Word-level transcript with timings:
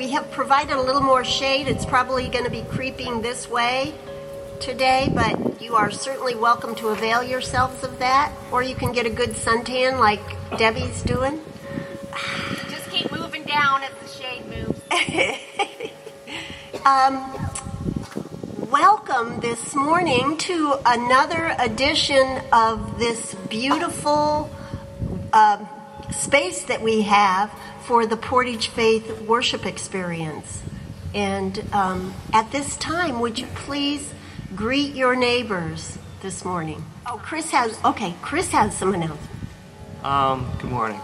we 0.00 0.12
have 0.12 0.30
provided 0.30 0.74
a 0.74 0.80
little 0.80 1.02
more 1.02 1.22
shade. 1.22 1.68
It's 1.68 1.84
probably 1.84 2.26
going 2.28 2.46
to 2.46 2.50
be 2.50 2.62
creeping 2.62 3.20
this 3.20 3.50
way 3.50 3.92
today, 4.58 5.12
but 5.14 5.60
you 5.60 5.74
are 5.76 5.90
certainly 5.90 6.34
welcome 6.34 6.74
to 6.76 6.88
avail 6.88 7.22
yourselves 7.22 7.84
of 7.84 7.98
that. 7.98 8.32
Or 8.50 8.62
you 8.62 8.74
can 8.74 8.92
get 8.92 9.04
a 9.04 9.10
good 9.10 9.32
suntan 9.32 9.98
like 9.98 10.22
Debbie's 10.56 11.02
doing. 11.02 11.42
Just 12.70 12.88
keep 12.88 13.12
moving 13.12 13.44
down 13.44 13.82
as 13.82 13.92
the 14.00 14.08
shade 14.08 14.46
moves. 14.46 14.80
um, 16.86 17.50
welcome 18.70 19.40
this 19.40 19.74
morning 19.74 20.38
to 20.38 20.76
another 20.86 21.54
edition 21.58 22.40
of 22.54 22.98
this 22.98 23.34
beautiful 23.50 24.48
uh, 25.34 25.62
space 26.10 26.64
that 26.64 26.80
we 26.80 27.02
have 27.02 27.54
for 27.82 28.06
the 28.06 28.16
Portage 28.16 28.68
Faith 28.68 29.22
worship 29.22 29.66
experience. 29.66 30.62
And 31.14 31.64
um, 31.72 32.14
at 32.32 32.52
this 32.52 32.76
time, 32.76 33.20
would 33.20 33.38
you 33.38 33.46
please 33.54 34.12
greet 34.54 34.94
your 34.94 35.16
neighbors 35.16 35.98
this 36.22 36.44
morning? 36.44 36.84
Oh, 37.06 37.20
Chris 37.22 37.50
has, 37.50 37.82
okay, 37.84 38.14
Chris 38.22 38.50
has 38.52 38.76
some 38.76 38.94
announcements. 38.94 39.26
Um, 40.02 40.50
good 40.60 40.70
morning. 40.70 41.00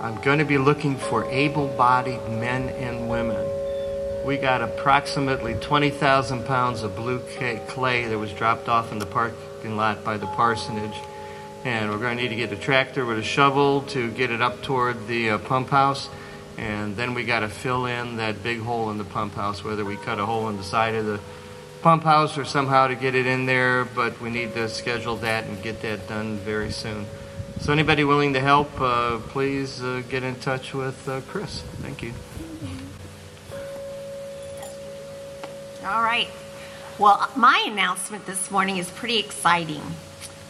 I'm 0.00 0.20
going 0.22 0.38
to 0.38 0.44
be 0.44 0.58
looking 0.58 0.96
for 0.96 1.24
able 1.26 1.68
bodied 1.76 2.22
men 2.30 2.70
and 2.70 3.10
women. 3.10 3.46
We 4.24 4.36
got 4.36 4.62
approximately 4.62 5.54
20,000 5.54 6.46
pounds 6.46 6.82
of 6.82 6.96
blue 6.96 7.20
clay 7.68 8.06
that 8.06 8.18
was 8.18 8.32
dropped 8.32 8.68
off 8.68 8.92
in 8.92 8.98
the 8.98 9.06
parking 9.06 9.76
lot 9.76 10.04
by 10.04 10.16
the 10.16 10.26
parsonage 10.26 10.96
and 11.64 11.90
we're 11.90 11.98
going 11.98 12.16
to 12.16 12.22
need 12.22 12.30
to 12.30 12.36
get 12.36 12.50
a 12.52 12.56
tractor 12.56 13.04
with 13.04 13.18
a 13.18 13.22
shovel 13.22 13.82
to 13.82 14.10
get 14.12 14.30
it 14.30 14.40
up 14.40 14.62
toward 14.62 15.06
the 15.06 15.30
uh, 15.30 15.38
pump 15.38 15.68
house 15.68 16.08
and 16.60 16.94
then 16.94 17.14
we 17.14 17.24
got 17.24 17.40
to 17.40 17.48
fill 17.48 17.86
in 17.86 18.16
that 18.16 18.42
big 18.42 18.60
hole 18.60 18.90
in 18.90 18.98
the 18.98 19.04
pump 19.04 19.34
house 19.34 19.64
whether 19.64 19.84
we 19.84 19.96
cut 19.96 20.18
a 20.18 20.26
hole 20.26 20.48
in 20.50 20.58
the 20.58 20.62
side 20.62 20.94
of 20.94 21.06
the 21.06 21.18
pump 21.80 22.02
house 22.02 22.36
or 22.36 22.44
somehow 22.44 22.86
to 22.86 22.94
get 22.94 23.14
it 23.14 23.26
in 23.26 23.46
there 23.46 23.86
but 23.86 24.20
we 24.20 24.28
need 24.28 24.52
to 24.52 24.68
schedule 24.68 25.16
that 25.16 25.44
and 25.44 25.62
get 25.62 25.80
that 25.80 26.06
done 26.06 26.36
very 26.38 26.70
soon. 26.70 27.06
So 27.60 27.72
anybody 27.72 28.04
willing 28.04 28.34
to 28.34 28.40
help 28.40 28.78
uh, 28.78 29.18
please 29.28 29.82
uh, 29.82 30.02
get 30.10 30.22
in 30.22 30.34
touch 30.36 30.74
with 30.74 31.08
uh, 31.08 31.22
chris. 31.22 31.62
Thank 31.80 32.02
you. 32.02 32.12
All 35.82 36.02
right. 36.02 36.28
Well 36.98 37.30
my 37.36 37.64
announcement 37.66 38.26
this 38.26 38.50
morning 38.50 38.76
is 38.76 38.90
pretty 38.90 39.18
exciting. 39.18 39.82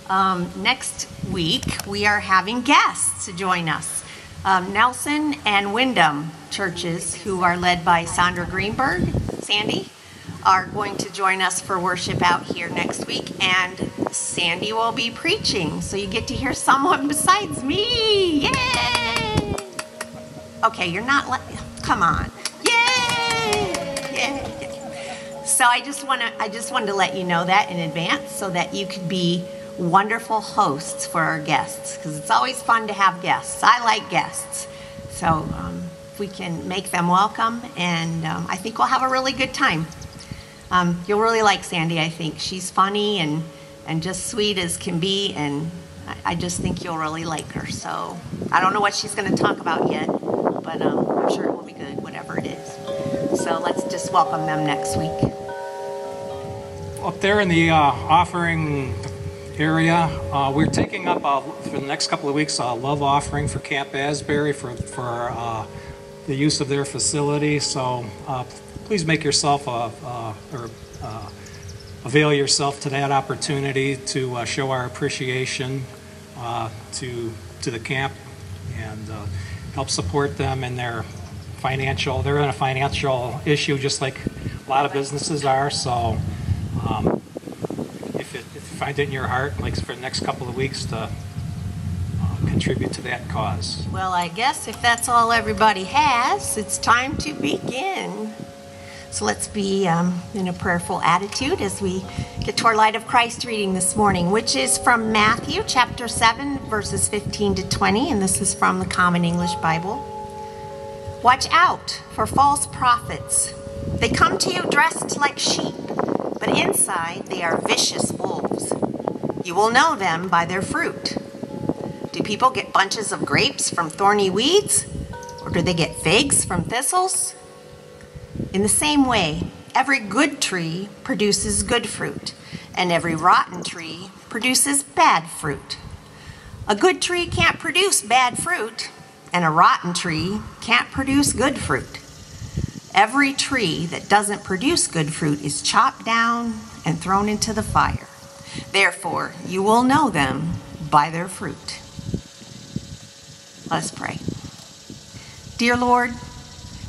Um, 0.08 0.50
next 0.56 1.06
week, 1.30 1.86
we 1.86 2.04
are 2.04 2.18
having 2.18 2.62
guests 2.62 3.26
to 3.26 3.32
join 3.32 3.68
us. 3.68 4.02
Um, 4.44 4.72
Nelson 4.72 5.34
and 5.44 5.74
Windham 5.74 6.30
churches, 6.50 7.14
who 7.14 7.42
are 7.42 7.56
led 7.56 7.84
by 7.84 8.04
Sandra 8.06 8.46
Greenberg, 8.46 9.02
Sandy, 9.42 9.88
are 10.46 10.66
going 10.66 10.96
to 10.96 11.12
join 11.12 11.42
us 11.42 11.60
for 11.60 11.78
worship 11.78 12.22
out 12.22 12.44
here 12.44 12.70
next 12.70 13.06
week, 13.06 13.30
and 13.44 13.78
Sandy 14.10 14.72
will 14.72 14.92
be 14.92 15.10
preaching. 15.10 15.82
So 15.82 15.96
you 15.98 16.06
get 16.06 16.26
to 16.28 16.34
hear 16.34 16.54
someone 16.54 17.06
besides 17.14 17.62
me. 17.62 18.46
Yay! 18.48 19.56
Okay, 20.64 20.88
you're 20.88 21.04
not. 21.04 21.28
Le- 21.28 21.58
Come 21.82 22.02
on. 22.02 22.30
Yay! 22.64 23.72
Yay! 24.14 25.42
So 25.44 25.64
I 25.66 25.82
just 25.84 26.06
want 26.06 26.22
to. 26.22 26.42
I 26.42 26.48
just 26.48 26.72
wanted 26.72 26.86
to 26.86 26.94
let 26.94 27.14
you 27.14 27.24
know 27.24 27.44
that 27.44 27.70
in 27.70 27.78
advance, 27.78 28.30
so 28.32 28.48
that 28.50 28.74
you 28.74 28.86
could 28.86 29.06
be 29.08 29.44
wonderful 29.80 30.40
hosts 30.40 31.06
for 31.06 31.22
our 31.22 31.40
guests 31.40 31.96
because 31.96 32.18
it's 32.18 32.30
always 32.30 32.60
fun 32.62 32.86
to 32.86 32.92
have 32.92 33.22
guests. 33.22 33.62
I 33.62 33.82
like 33.82 34.08
guests. 34.10 34.68
So 35.10 35.48
um, 35.56 35.84
we 36.18 36.28
can 36.28 36.68
make 36.68 36.90
them 36.90 37.08
welcome, 37.08 37.62
and 37.76 38.24
um, 38.24 38.46
I 38.48 38.56
think 38.56 38.78
we'll 38.78 38.88
have 38.88 39.02
a 39.02 39.08
really 39.08 39.32
good 39.32 39.52
time. 39.54 39.86
Um, 40.70 41.02
you'll 41.08 41.20
really 41.20 41.42
like 41.42 41.64
Sandy, 41.64 41.98
I 41.98 42.10
think. 42.10 42.38
She's 42.38 42.70
funny 42.70 43.18
and, 43.18 43.42
and 43.86 44.02
just 44.02 44.28
sweet 44.28 44.58
as 44.58 44.76
can 44.76 45.00
be, 45.00 45.32
and 45.32 45.70
I, 46.06 46.16
I 46.26 46.34
just 46.36 46.60
think 46.60 46.84
you'll 46.84 46.98
really 46.98 47.24
like 47.24 47.50
her. 47.52 47.66
So 47.66 48.18
I 48.52 48.60
don't 48.60 48.72
know 48.72 48.80
what 48.80 48.94
she's 48.94 49.14
going 49.14 49.34
to 49.34 49.36
talk 49.36 49.60
about 49.60 49.90
yet, 49.90 50.06
but 50.06 50.80
um, 50.82 51.08
I'm 51.08 51.34
sure 51.34 51.46
it 51.46 51.52
will 51.52 51.64
be 51.64 51.72
good, 51.72 52.02
whatever 52.02 52.38
it 52.38 52.46
is. 52.46 53.40
So 53.40 53.58
let's 53.58 53.82
just 53.84 54.12
welcome 54.12 54.46
them 54.46 54.64
next 54.64 54.96
week. 54.96 55.32
Up 57.02 57.18
there 57.20 57.40
in 57.40 57.48
the 57.48 57.70
uh, 57.70 57.76
offering 57.76 58.94
area. 59.60 59.94
Uh, 60.32 60.50
we're 60.54 60.64
taking 60.64 61.06
up 61.06 61.22
uh, 61.22 61.40
for 61.40 61.78
the 61.78 61.86
next 61.86 62.08
couple 62.08 62.30
of 62.30 62.34
weeks 62.34 62.58
a 62.58 62.72
love 62.72 63.02
offering 63.02 63.46
for 63.46 63.58
Camp 63.58 63.94
Asbury 63.94 64.54
for 64.54 64.74
for 64.74 65.30
uh, 65.32 65.66
the 66.26 66.34
use 66.34 66.62
of 66.62 66.68
their 66.68 66.86
facility. 66.86 67.58
So 67.58 68.06
uh, 68.26 68.44
please 68.86 69.04
make 69.04 69.22
yourself 69.22 69.66
a, 69.66 69.90
or 70.56 70.70
uh, 71.02 71.28
avail 72.06 72.32
yourself 72.32 72.80
to 72.80 72.88
that 72.90 73.10
opportunity 73.10 73.96
to 73.96 74.46
show 74.46 74.70
our 74.70 74.86
appreciation 74.86 75.84
to 76.94 77.32
to 77.60 77.70
the 77.70 77.80
camp 77.80 78.14
and 78.78 79.10
help 79.74 79.90
support 79.90 80.38
them 80.38 80.64
in 80.64 80.76
their 80.76 81.02
financial. 81.58 82.22
They're 82.22 82.38
in 82.38 82.48
a 82.48 82.54
financial 82.54 83.38
issue 83.44 83.76
just 83.76 84.00
like 84.00 84.16
a 84.66 84.70
lot 84.70 84.86
of 84.86 84.92
businesses 84.94 85.44
are. 85.44 85.70
So. 85.70 86.16
Um, 86.88 87.19
find 88.80 88.98
it 88.98 89.08
in 89.08 89.12
your 89.12 89.26
heart, 89.26 89.60
like 89.60 89.78
for 89.78 89.94
the 89.94 90.00
next 90.00 90.20
couple 90.20 90.48
of 90.48 90.56
weeks, 90.56 90.86
to 90.86 90.96
uh, 90.96 92.36
contribute 92.46 92.90
to 92.94 93.02
that 93.02 93.28
cause. 93.28 93.86
Well, 93.92 94.14
I 94.14 94.28
guess 94.28 94.68
if 94.68 94.80
that's 94.80 95.06
all 95.06 95.32
everybody 95.32 95.84
has, 95.84 96.56
it's 96.56 96.78
time 96.78 97.18
to 97.18 97.34
begin. 97.34 98.32
So 99.10 99.26
let's 99.26 99.48
be 99.48 99.86
um, 99.86 100.22
in 100.32 100.48
a 100.48 100.54
prayerful 100.54 101.02
attitude 101.02 101.60
as 101.60 101.82
we 101.82 102.02
get 102.42 102.56
to 102.56 102.68
our 102.68 102.74
Light 102.74 102.96
of 102.96 103.06
Christ 103.06 103.44
reading 103.44 103.74
this 103.74 103.96
morning, 103.96 104.30
which 104.30 104.56
is 104.56 104.78
from 104.78 105.12
Matthew 105.12 105.62
chapter 105.66 106.08
7, 106.08 106.56
verses 106.60 107.06
15 107.06 107.56
to 107.56 107.68
20, 107.68 108.10
and 108.10 108.22
this 108.22 108.40
is 108.40 108.54
from 108.54 108.78
the 108.78 108.86
Common 108.86 109.26
English 109.26 109.54
Bible. 109.56 110.06
Watch 111.22 111.46
out 111.50 112.00
for 112.14 112.26
false 112.26 112.66
prophets. 112.68 113.52
They 113.98 114.08
come 114.08 114.38
to 114.38 114.50
you 114.50 114.62
dressed 114.70 115.18
like 115.18 115.38
sheep 115.38 115.74
but 116.40 116.58
inside 116.58 117.26
they 117.26 117.42
are 117.42 117.60
vicious 117.68 118.10
wolves. 118.12 118.49
You 119.50 119.56
will 119.56 119.72
know 119.72 119.96
them 119.96 120.28
by 120.28 120.44
their 120.44 120.62
fruit. 120.62 121.16
Do 122.12 122.22
people 122.22 122.50
get 122.50 122.72
bunches 122.72 123.10
of 123.10 123.26
grapes 123.26 123.68
from 123.68 123.90
thorny 123.90 124.30
weeds? 124.30 124.86
Or 125.42 125.50
do 125.50 125.60
they 125.60 125.74
get 125.74 125.96
figs 125.96 126.44
from 126.44 126.62
thistles? 126.62 127.34
In 128.52 128.62
the 128.62 128.68
same 128.68 129.06
way, 129.06 129.50
every 129.74 129.98
good 129.98 130.40
tree 130.40 130.88
produces 131.02 131.64
good 131.64 131.88
fruit, 131.88 132.32
and 132.76 132.92
every 132.92 133.16
rotten 133.16 133.64
tree 133.64 134.12
produces 134.28 134.84
bad 134.84 135.28
fruit. 135.28 135.78
A 136.68 136.76
good 136.76 137.02
tree 137.02 137.26
can't 137.26 137.58
produce 137.58 138.02
bad 138.02 138.38
fruit, 138.38 138.88
and 139.32 139.44
a 139.44 139.50
rotten 139.50 139.94
tree 139.94 140.40
can't 140.60 140.92
produce 140.92 141.32
good 141.32 141.58
fruit. 141.58 141.98
Every 142.94 143.32
tree 143.32 143.86
that 143.86 144.08
doesn't 144.08 144.44
produce 144.44 144.86
good 144.86 145.12
fruit 145.12 145.42
is 145.42 145.60
chopped 145.60 146.04
down 146.04 146.54
and 146.86 147.00
thrown 147.00 147.28
into 147.28 147.52
the 147.52 147.64
fire. 147.64 148.06
Therefore, 148.72 149.32
you 149.46 149.62
will 149.62 149.82
know 149.82 150.10
them 150.10 150.54
by 150.90 151.10
their 151.10 151.28
fruit. 151.28 151.80
Let's 153.70 153.90
pray. 153.90 154.18
Dear 155.58 155.76
Lord, 155.76 156.12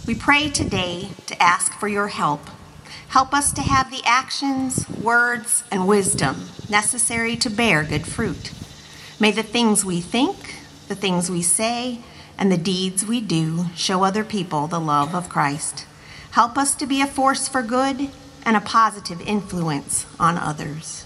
we 0.07 0.15
pray 0.15 0.49
today 0.49 1.09
to 1.27 1.41
ask 1.41 1.73
for 1.73 1.87
your 1.87 2.07
help. 2.07 2.41
Help 3.09 3.33
us 3.33 3.51
to 3.53 3.61
have 3.61 3.91
the 3.91 4.01
actions, 4.05 4.87
words, 4.89 5.63
and 5.69 5.87
wisdom 5.87 6.47
necessary 6.69 7.35
to 7.35 7.49
bear 7.49 7.83
good 7.83 8.07
fruit. 8.07 8.51
May 9.19 9.31
the 9.31 9.43
things 9.43 9.85
we 9.85 10.01
think, 10.01 10.55
the 10.87 10.95
things 10.95 11.29
we 11.29 11.41
say, 11.41 11.99
and 12.37 12.51
the 12.51 12.57
deeds 12.57 13.05
we 13.05 13.21
do 13.21 13.65
show 13.75 14.03
other 14.03 14.23
people 14.23 14.65
the 14.65 14.79
love 14.79 15.13
of 15.13 15.29
Christ. 15.29 15.85
Help 16.31 16.57
us 16.57 16.73
to 16.75 16.87
be 16.87 17.01
a 17.01 17.07
force 17.07 17.47
for 17.47 17.61
good 17.61 18.09
and 18.43 18.57
a 18.57 18.61
positive 18.61 19.21
influence 19.21 20.07
on 20.19 20.37
others. 20.37 21.05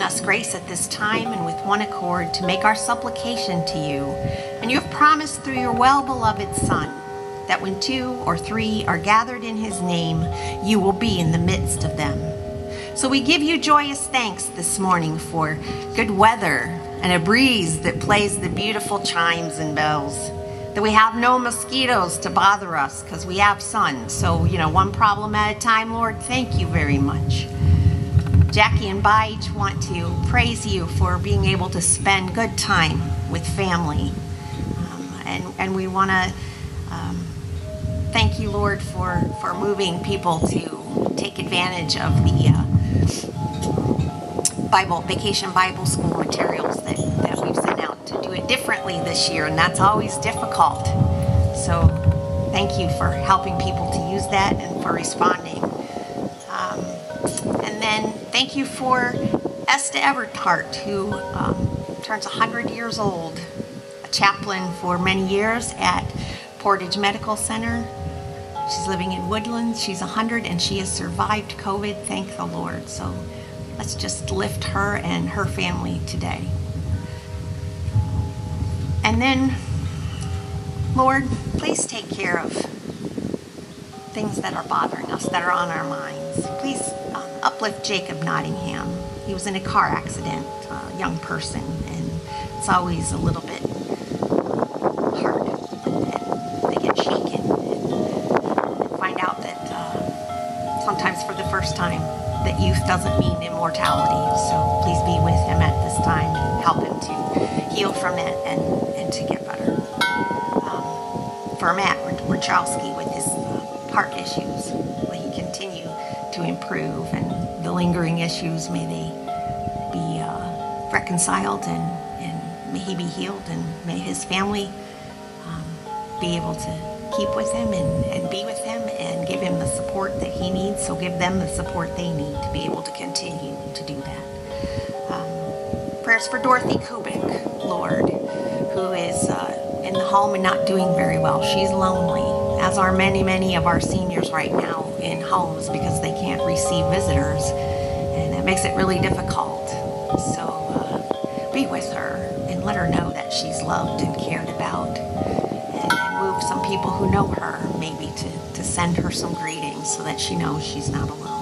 Given 0.00 0.14
us 0.14 0.20
grace 0.22 0.54
at 0.54 0.66
this 0.66 0.88
time 0.88 1.26
and 1.26 1.44
with 1.44 1.66
one 1.66 1.82
accord 1.82 2.32
to 2.32 2.46
make 2.46 2.64
our 2.64 2.74
supplication 2.74 3.62
to 3.66 3.76
you. 3.76 4.04
And 4.62 4.70
you 4.70 4.80
have 4.80 4.90
promised 4.90 5.42
through 5.42 5.60
your 5.60 5.74
well 5.74 6.02
beloved 6.02 6.56
Son 6.56 6.88
that 7.48 7.60
when 7.60 7.78
two 7.80 8.12
or 8.24 8.38
three 8.38 8.82
are 8.86 8.96
gathered 8.96 9.44
in 9.44 9.56
his 9.56 9.82
name, 9.82 10.22
you 10.64 10.80
will 10.80 10.94
be 10.94 11.20
in 11.20 11.32
the 11.32 11.38
midst 11.38 11.84
of 11.84 11.98
them. 11.98 12.18
So 12.96 13.10
we 13.10 13.20
give 13.20 13.42
you 13.42 13.60
joyous 13.60 14.06
thanks 14.06 14.46
this 14.46 14.78
morning 14.78 15.18
for 15.18 15.58
good 15.94 16.10
weather 16.10 16.60
and 17.02 17.12
a 17.12 17.22
breeze 17.22 17.80
that 17.80 18.00
plays 18.00 18.38
the 18.38 18.48
beautiful 18.48 19.00
chimes 19.00 19.58
and 19.58 19.76
bells. 19.76 20.16
That 20.74 20.82
we 20.82 20.92
have 20.92 21.14
no 21.14 21.38
mosquitoes 21.38 22.16
to 22.20 22.30
bother 22.30 22.74
us 22.74 23.02
because 23.02 23.26
we 23.26 23.36
have 23.36 23.60
sun. 23.60 24.08
So, 24.08 24.46
you 24.46 24.56
know, 24.56 24.70
one 24.70 24.92
problem 24.92 25.34
at 25.34 25.56
a 25.56 25.60
time, 25.60 25.92
Lord, 25.92 26.18
thank 26.22 26.58
you 26.58 26.66
very 26.68 26.96
much. 26.96 27.46
Jackie 28.50 28.88
and 28.88 29.02
Baich 29.02 29.54
want 29.54 29.80
to 29.84 30.12
praise 30.28 30.66
you 30.66 30.86
for 30.86 31.18
being 31.18 31.44
able 31.44 31.70
to 31.70 31.80
spend 31.80 32.34
good 32.34 32.58
time 32.58 33.00
with 33.30 33.46
family. 33.46 34.10
Um, 34.76 35.22
and, 35.24 35.44
and 35.58 35.76
we 35.76 35.86
want 35.86 36.10
to 36.10 36.32
um, 36.90 37.16
thank 38.10 38.40
you, 38.40 38.50
Lord, 38.50 38.82
for, 38.82 39.20
for 39.40 39.54
moving 39.54 40.02
people 40.02 40.40
to 40.48 41.14
take 41.16 41.38
advantage 41.38 41.96
of 41.96 42.12
the 42.24 42.48
uh, 42.48 42.64
Bible, 44.68 45.02
Vacation 45.02 45.52
Bible 45.52 45.86
School 45.86 46.18
materials 46.18 46.82
that, 46.82 46.96
that 47.22 47.40
we've 47.44 47.54
sent 47.54 47.78
out 47.78 48.04
to 48.08 48.20
do 48.20 48.32
it 48.32 48.48
differently 48.48 48.94
this 49.04 49.30
year, 49.30 49.46
and 49.46 49.56
that's 49.56 49.78
always 49.78 50.16
difficult. 50.18 50.86
So 51.56 51.86
thank 52.50 52.80
you 52.80 52.88
for 52.98 53.12
helping 53.12 53.56
people 53.58 53.92
to 53.92 54.10
use 54.12 54.26
that 54.28 54.54
and 54.54 54.82
for 54.82 54.92
responding. 54.92 55.69
Thank 58.32 58.54
you 58.54 58.64
for 58.64 59.12
Esther 59.66 59.98
Everhart, 59.98 60.76
who 60.84 61.12
um, 61.12 61.96
turns 62.04 62.26
100 62.26 62.70
years 62.70 62.96
old, 62.96 63.40
a 64.04 64.08
chaplain 64.08 64.72
for 64.74 64.98
many 64.98 65.26
years 65.26 65.74
at 65.78 66.04
Portage 66.60 66.96
Medical 66.96 67.34
Center. 67.34 67.84
She's 68.68 68.86
living 68.86 69.10
in 69.10 69.28
Woodlands. 69.28 69.82
She's 69.82 70.00
100 70.00 70.46
and 70.46 70.62
she 70.62 70.78
has 70.78 70.92
survived 70.92 71.58
COVID, 71.58 72.04
thank 72.04 72.36
the 72.36 72.44
Lord. 72.46 72.88
So 72.88 73.12
let's 73.76 73.96
just 73.96 74.30
lift 74.30 74.62
her 74.62 74.98
and 74.98 75.28
her 75.30 75.44
family 75.44 76.00
today. 76.06 76.44
And 79.02 79.20
then, 79.20 79.56
Lord, 80.94 81.28
please 81.58 81.84
take 81.84 82.08
care 82.08 82.38
of 82.38 82.52
things 84.12 84.36
that 84.36 84.54
are 84.54 84.64
bothering 84.64 85.10
us, 85.10 85.28
that 85.30 85.42
are 85.42 85.50
on 85.50 85.68
our 85.68 85.84
minds. 85.88 86.46
Please 86.60 86.79
uplift 87.42 87.84
Jacob 87.84 88.22
Nottingham. 88.22 88.88
He 89.26 89.34
was 89.34 89.46
in 89.46 89.56
a 89.56 89.60
car 89.60 89.86
accident, 89.86 90.46
a 90.70 90.96
young 90.98 91.18
person, 91.18 91.62
and 91.62 92.10
it's 92.58 92.68
always 92.68 93.12
a 93.12 93.16
little 93.18 93.42
bit 93.42 93.60
hard. 95.20 95.46
And 95.86 96.72
they 96.72 96.82
get 96.82 96.96
shaken 96.96 97.40
and 97.50 98.90
find 98.98 99.18
out 99.20 99.40
that 99.42 99.58
uh, 99.70 100.84
sometimes 100.84 101.22
for 101.24 101.34
the 101.34 101.48
first 101.50 101.76
time 101.76 102.00
that 102.44 102.60
youth 102.60 102.80
doesn't 102.86 103.18
mean 103.20 103.36
immortality. 103.42 104.18
So 104.48 104.80
please 104.82 105.00
be 105.04 105.18
with 105.24 105.38
him 105.46 105.60
at 105.60 105.76
this 105.84 105.96
time. 106.04 106.34
and 106.34 106.62
Help 106.64 106.82
him 106.84 106.98
to 107.00 107.74
heal 107.74 107.92
from 107.92 108.18
it 108.18 108.36
and, 108.46 108.60
and 108.96 109.12
to 109.12 109.20
get 109.28 109.44
better. 109.46 109.72
Um, 110.66 111.56
for 111.58 111.72
Matt 111.74 111.98
Wachowski 112.28 112.96
with 112.96 113.08
his 113.14 113.26
uh, 113.26 113.92
heart 113.92 114.12
issues, 114.14 114.70
to 116.32 116.44
improve 116.44 117.06
and 117.12 117.64
the 117.64 117.72
lingering 117.72 118.18
issues, 118.18 118.70
may 118.70 118.86
they 118.86 119.10
be 119.92 120.20
uh, 120.20 120.90
reconciled 120.92 121.64
and, 121.64 121.82
and 122.22 122.72
may 122.72 122.78
he 122.78 122.94
be 122.94 123.04
healed 123.04 123.42
and 123.48 123.64
may 123.86 123.98
his 123.98 124.24
family 124.24 124.70
um, 125.46 125.64
be 126.20 126.36
able 126.36 126.54
to 126.54 126.90
keep 127.16 127.34
with 127.34 127.50
him 127.52 127.72
and, 127.72 128.04
and 128.06 128.30
be 128.30 128.44
with 128.44 128.58
him 128.64 128.82
and 128.98 129.26
give 129.26 129.40
him 129.40 129.58
the 129.58 129.66
support 129.66 130.18
that 130.20 130.30
he 130.30 130.50
needs. 130.50 130.84
So 130.86 130.94
give 130.94 131.18
them 131.18 131.38
the 131.38 131.48
support 131.48 131.96
they 131.96 132.10
need 132.12 132.34
to 132.42 132.50
be 132.52 132.64
able 132.64 132.82
to 132.82 132.92
continue 132.92 133.56
to 133.74 133.84
do 133.84 134.00
that. 134.00 134.24
Um, 135.10 136.04
prayers 136.04 136.26
for 136.28 136.38
Dorothy 136.38 136.78
Kubik, 136.78 137.64
Lord, 137.64 138.08
who 138.74 138.92
is 138.92 139.28
uh, 139.28 139.82
in 139.84 139.94
the 139.94 140.04
home 140.04 140.34
and 140.34 140.42
not 140.42 140.66
doing 140.66 140.94
very 140.94 141.18
well. 141.18 141.42
She's 141.42 141.70
lonely, 141.70 142.29
as 142.60 142.76
are 142.76 142.92
many, 142.92 143.22
many 143.22 143.56
of 143.56 143.66
our 143.66 143.80
seniors 143.80 144.30
right 144.30 144.52
now 144.52 144.92
in 145.02 145.22
homes 145.22 145.68
because 145.70 146.00
they 146.02 146.12
can't 146.12 146.42
receive 146.44 146.84
visitors. 146.90 147.42
And 148.14 148.34
it 148.34 148.44
makes 148.44 148.64
it 148.64 148.76
really 148.76 149.00
difficult. 149.00 149.68
So 150.36 150.44
uh, 150.76 151.52
be 151.54 151.66
with 151.66 151.90
her 151.94 152.46
and 152.50 152.62
let 152.62 152.76
her 152.76 152.88
know 152.88 153.10
that 153.12 153.32
she's 153.32 153.62
loved 153.62 154.02
and 154.02 154.14
cared 154.16 154.48
about 154.50 154.98
and 154.98 156.20
move 156.20 156.42
some 156.42 156.60
people 156.62 156.90
who 156.90 157.10
know 157.10 157.28
her 157.28 157.66
maybe 157.78 158.12
to, 158.16 158.52
to 158.54 158.62
send 158.62 158.98
her 158.98 159.10
some 159.10 159.32
greetings 159.34 159.96
so 159.96 160.02
that 160.04 160.20
she 160.20 160.36
knows 160.36 160.62
she's 160.62 160.90
not 160.90 161.08
alone. 161.08 161.39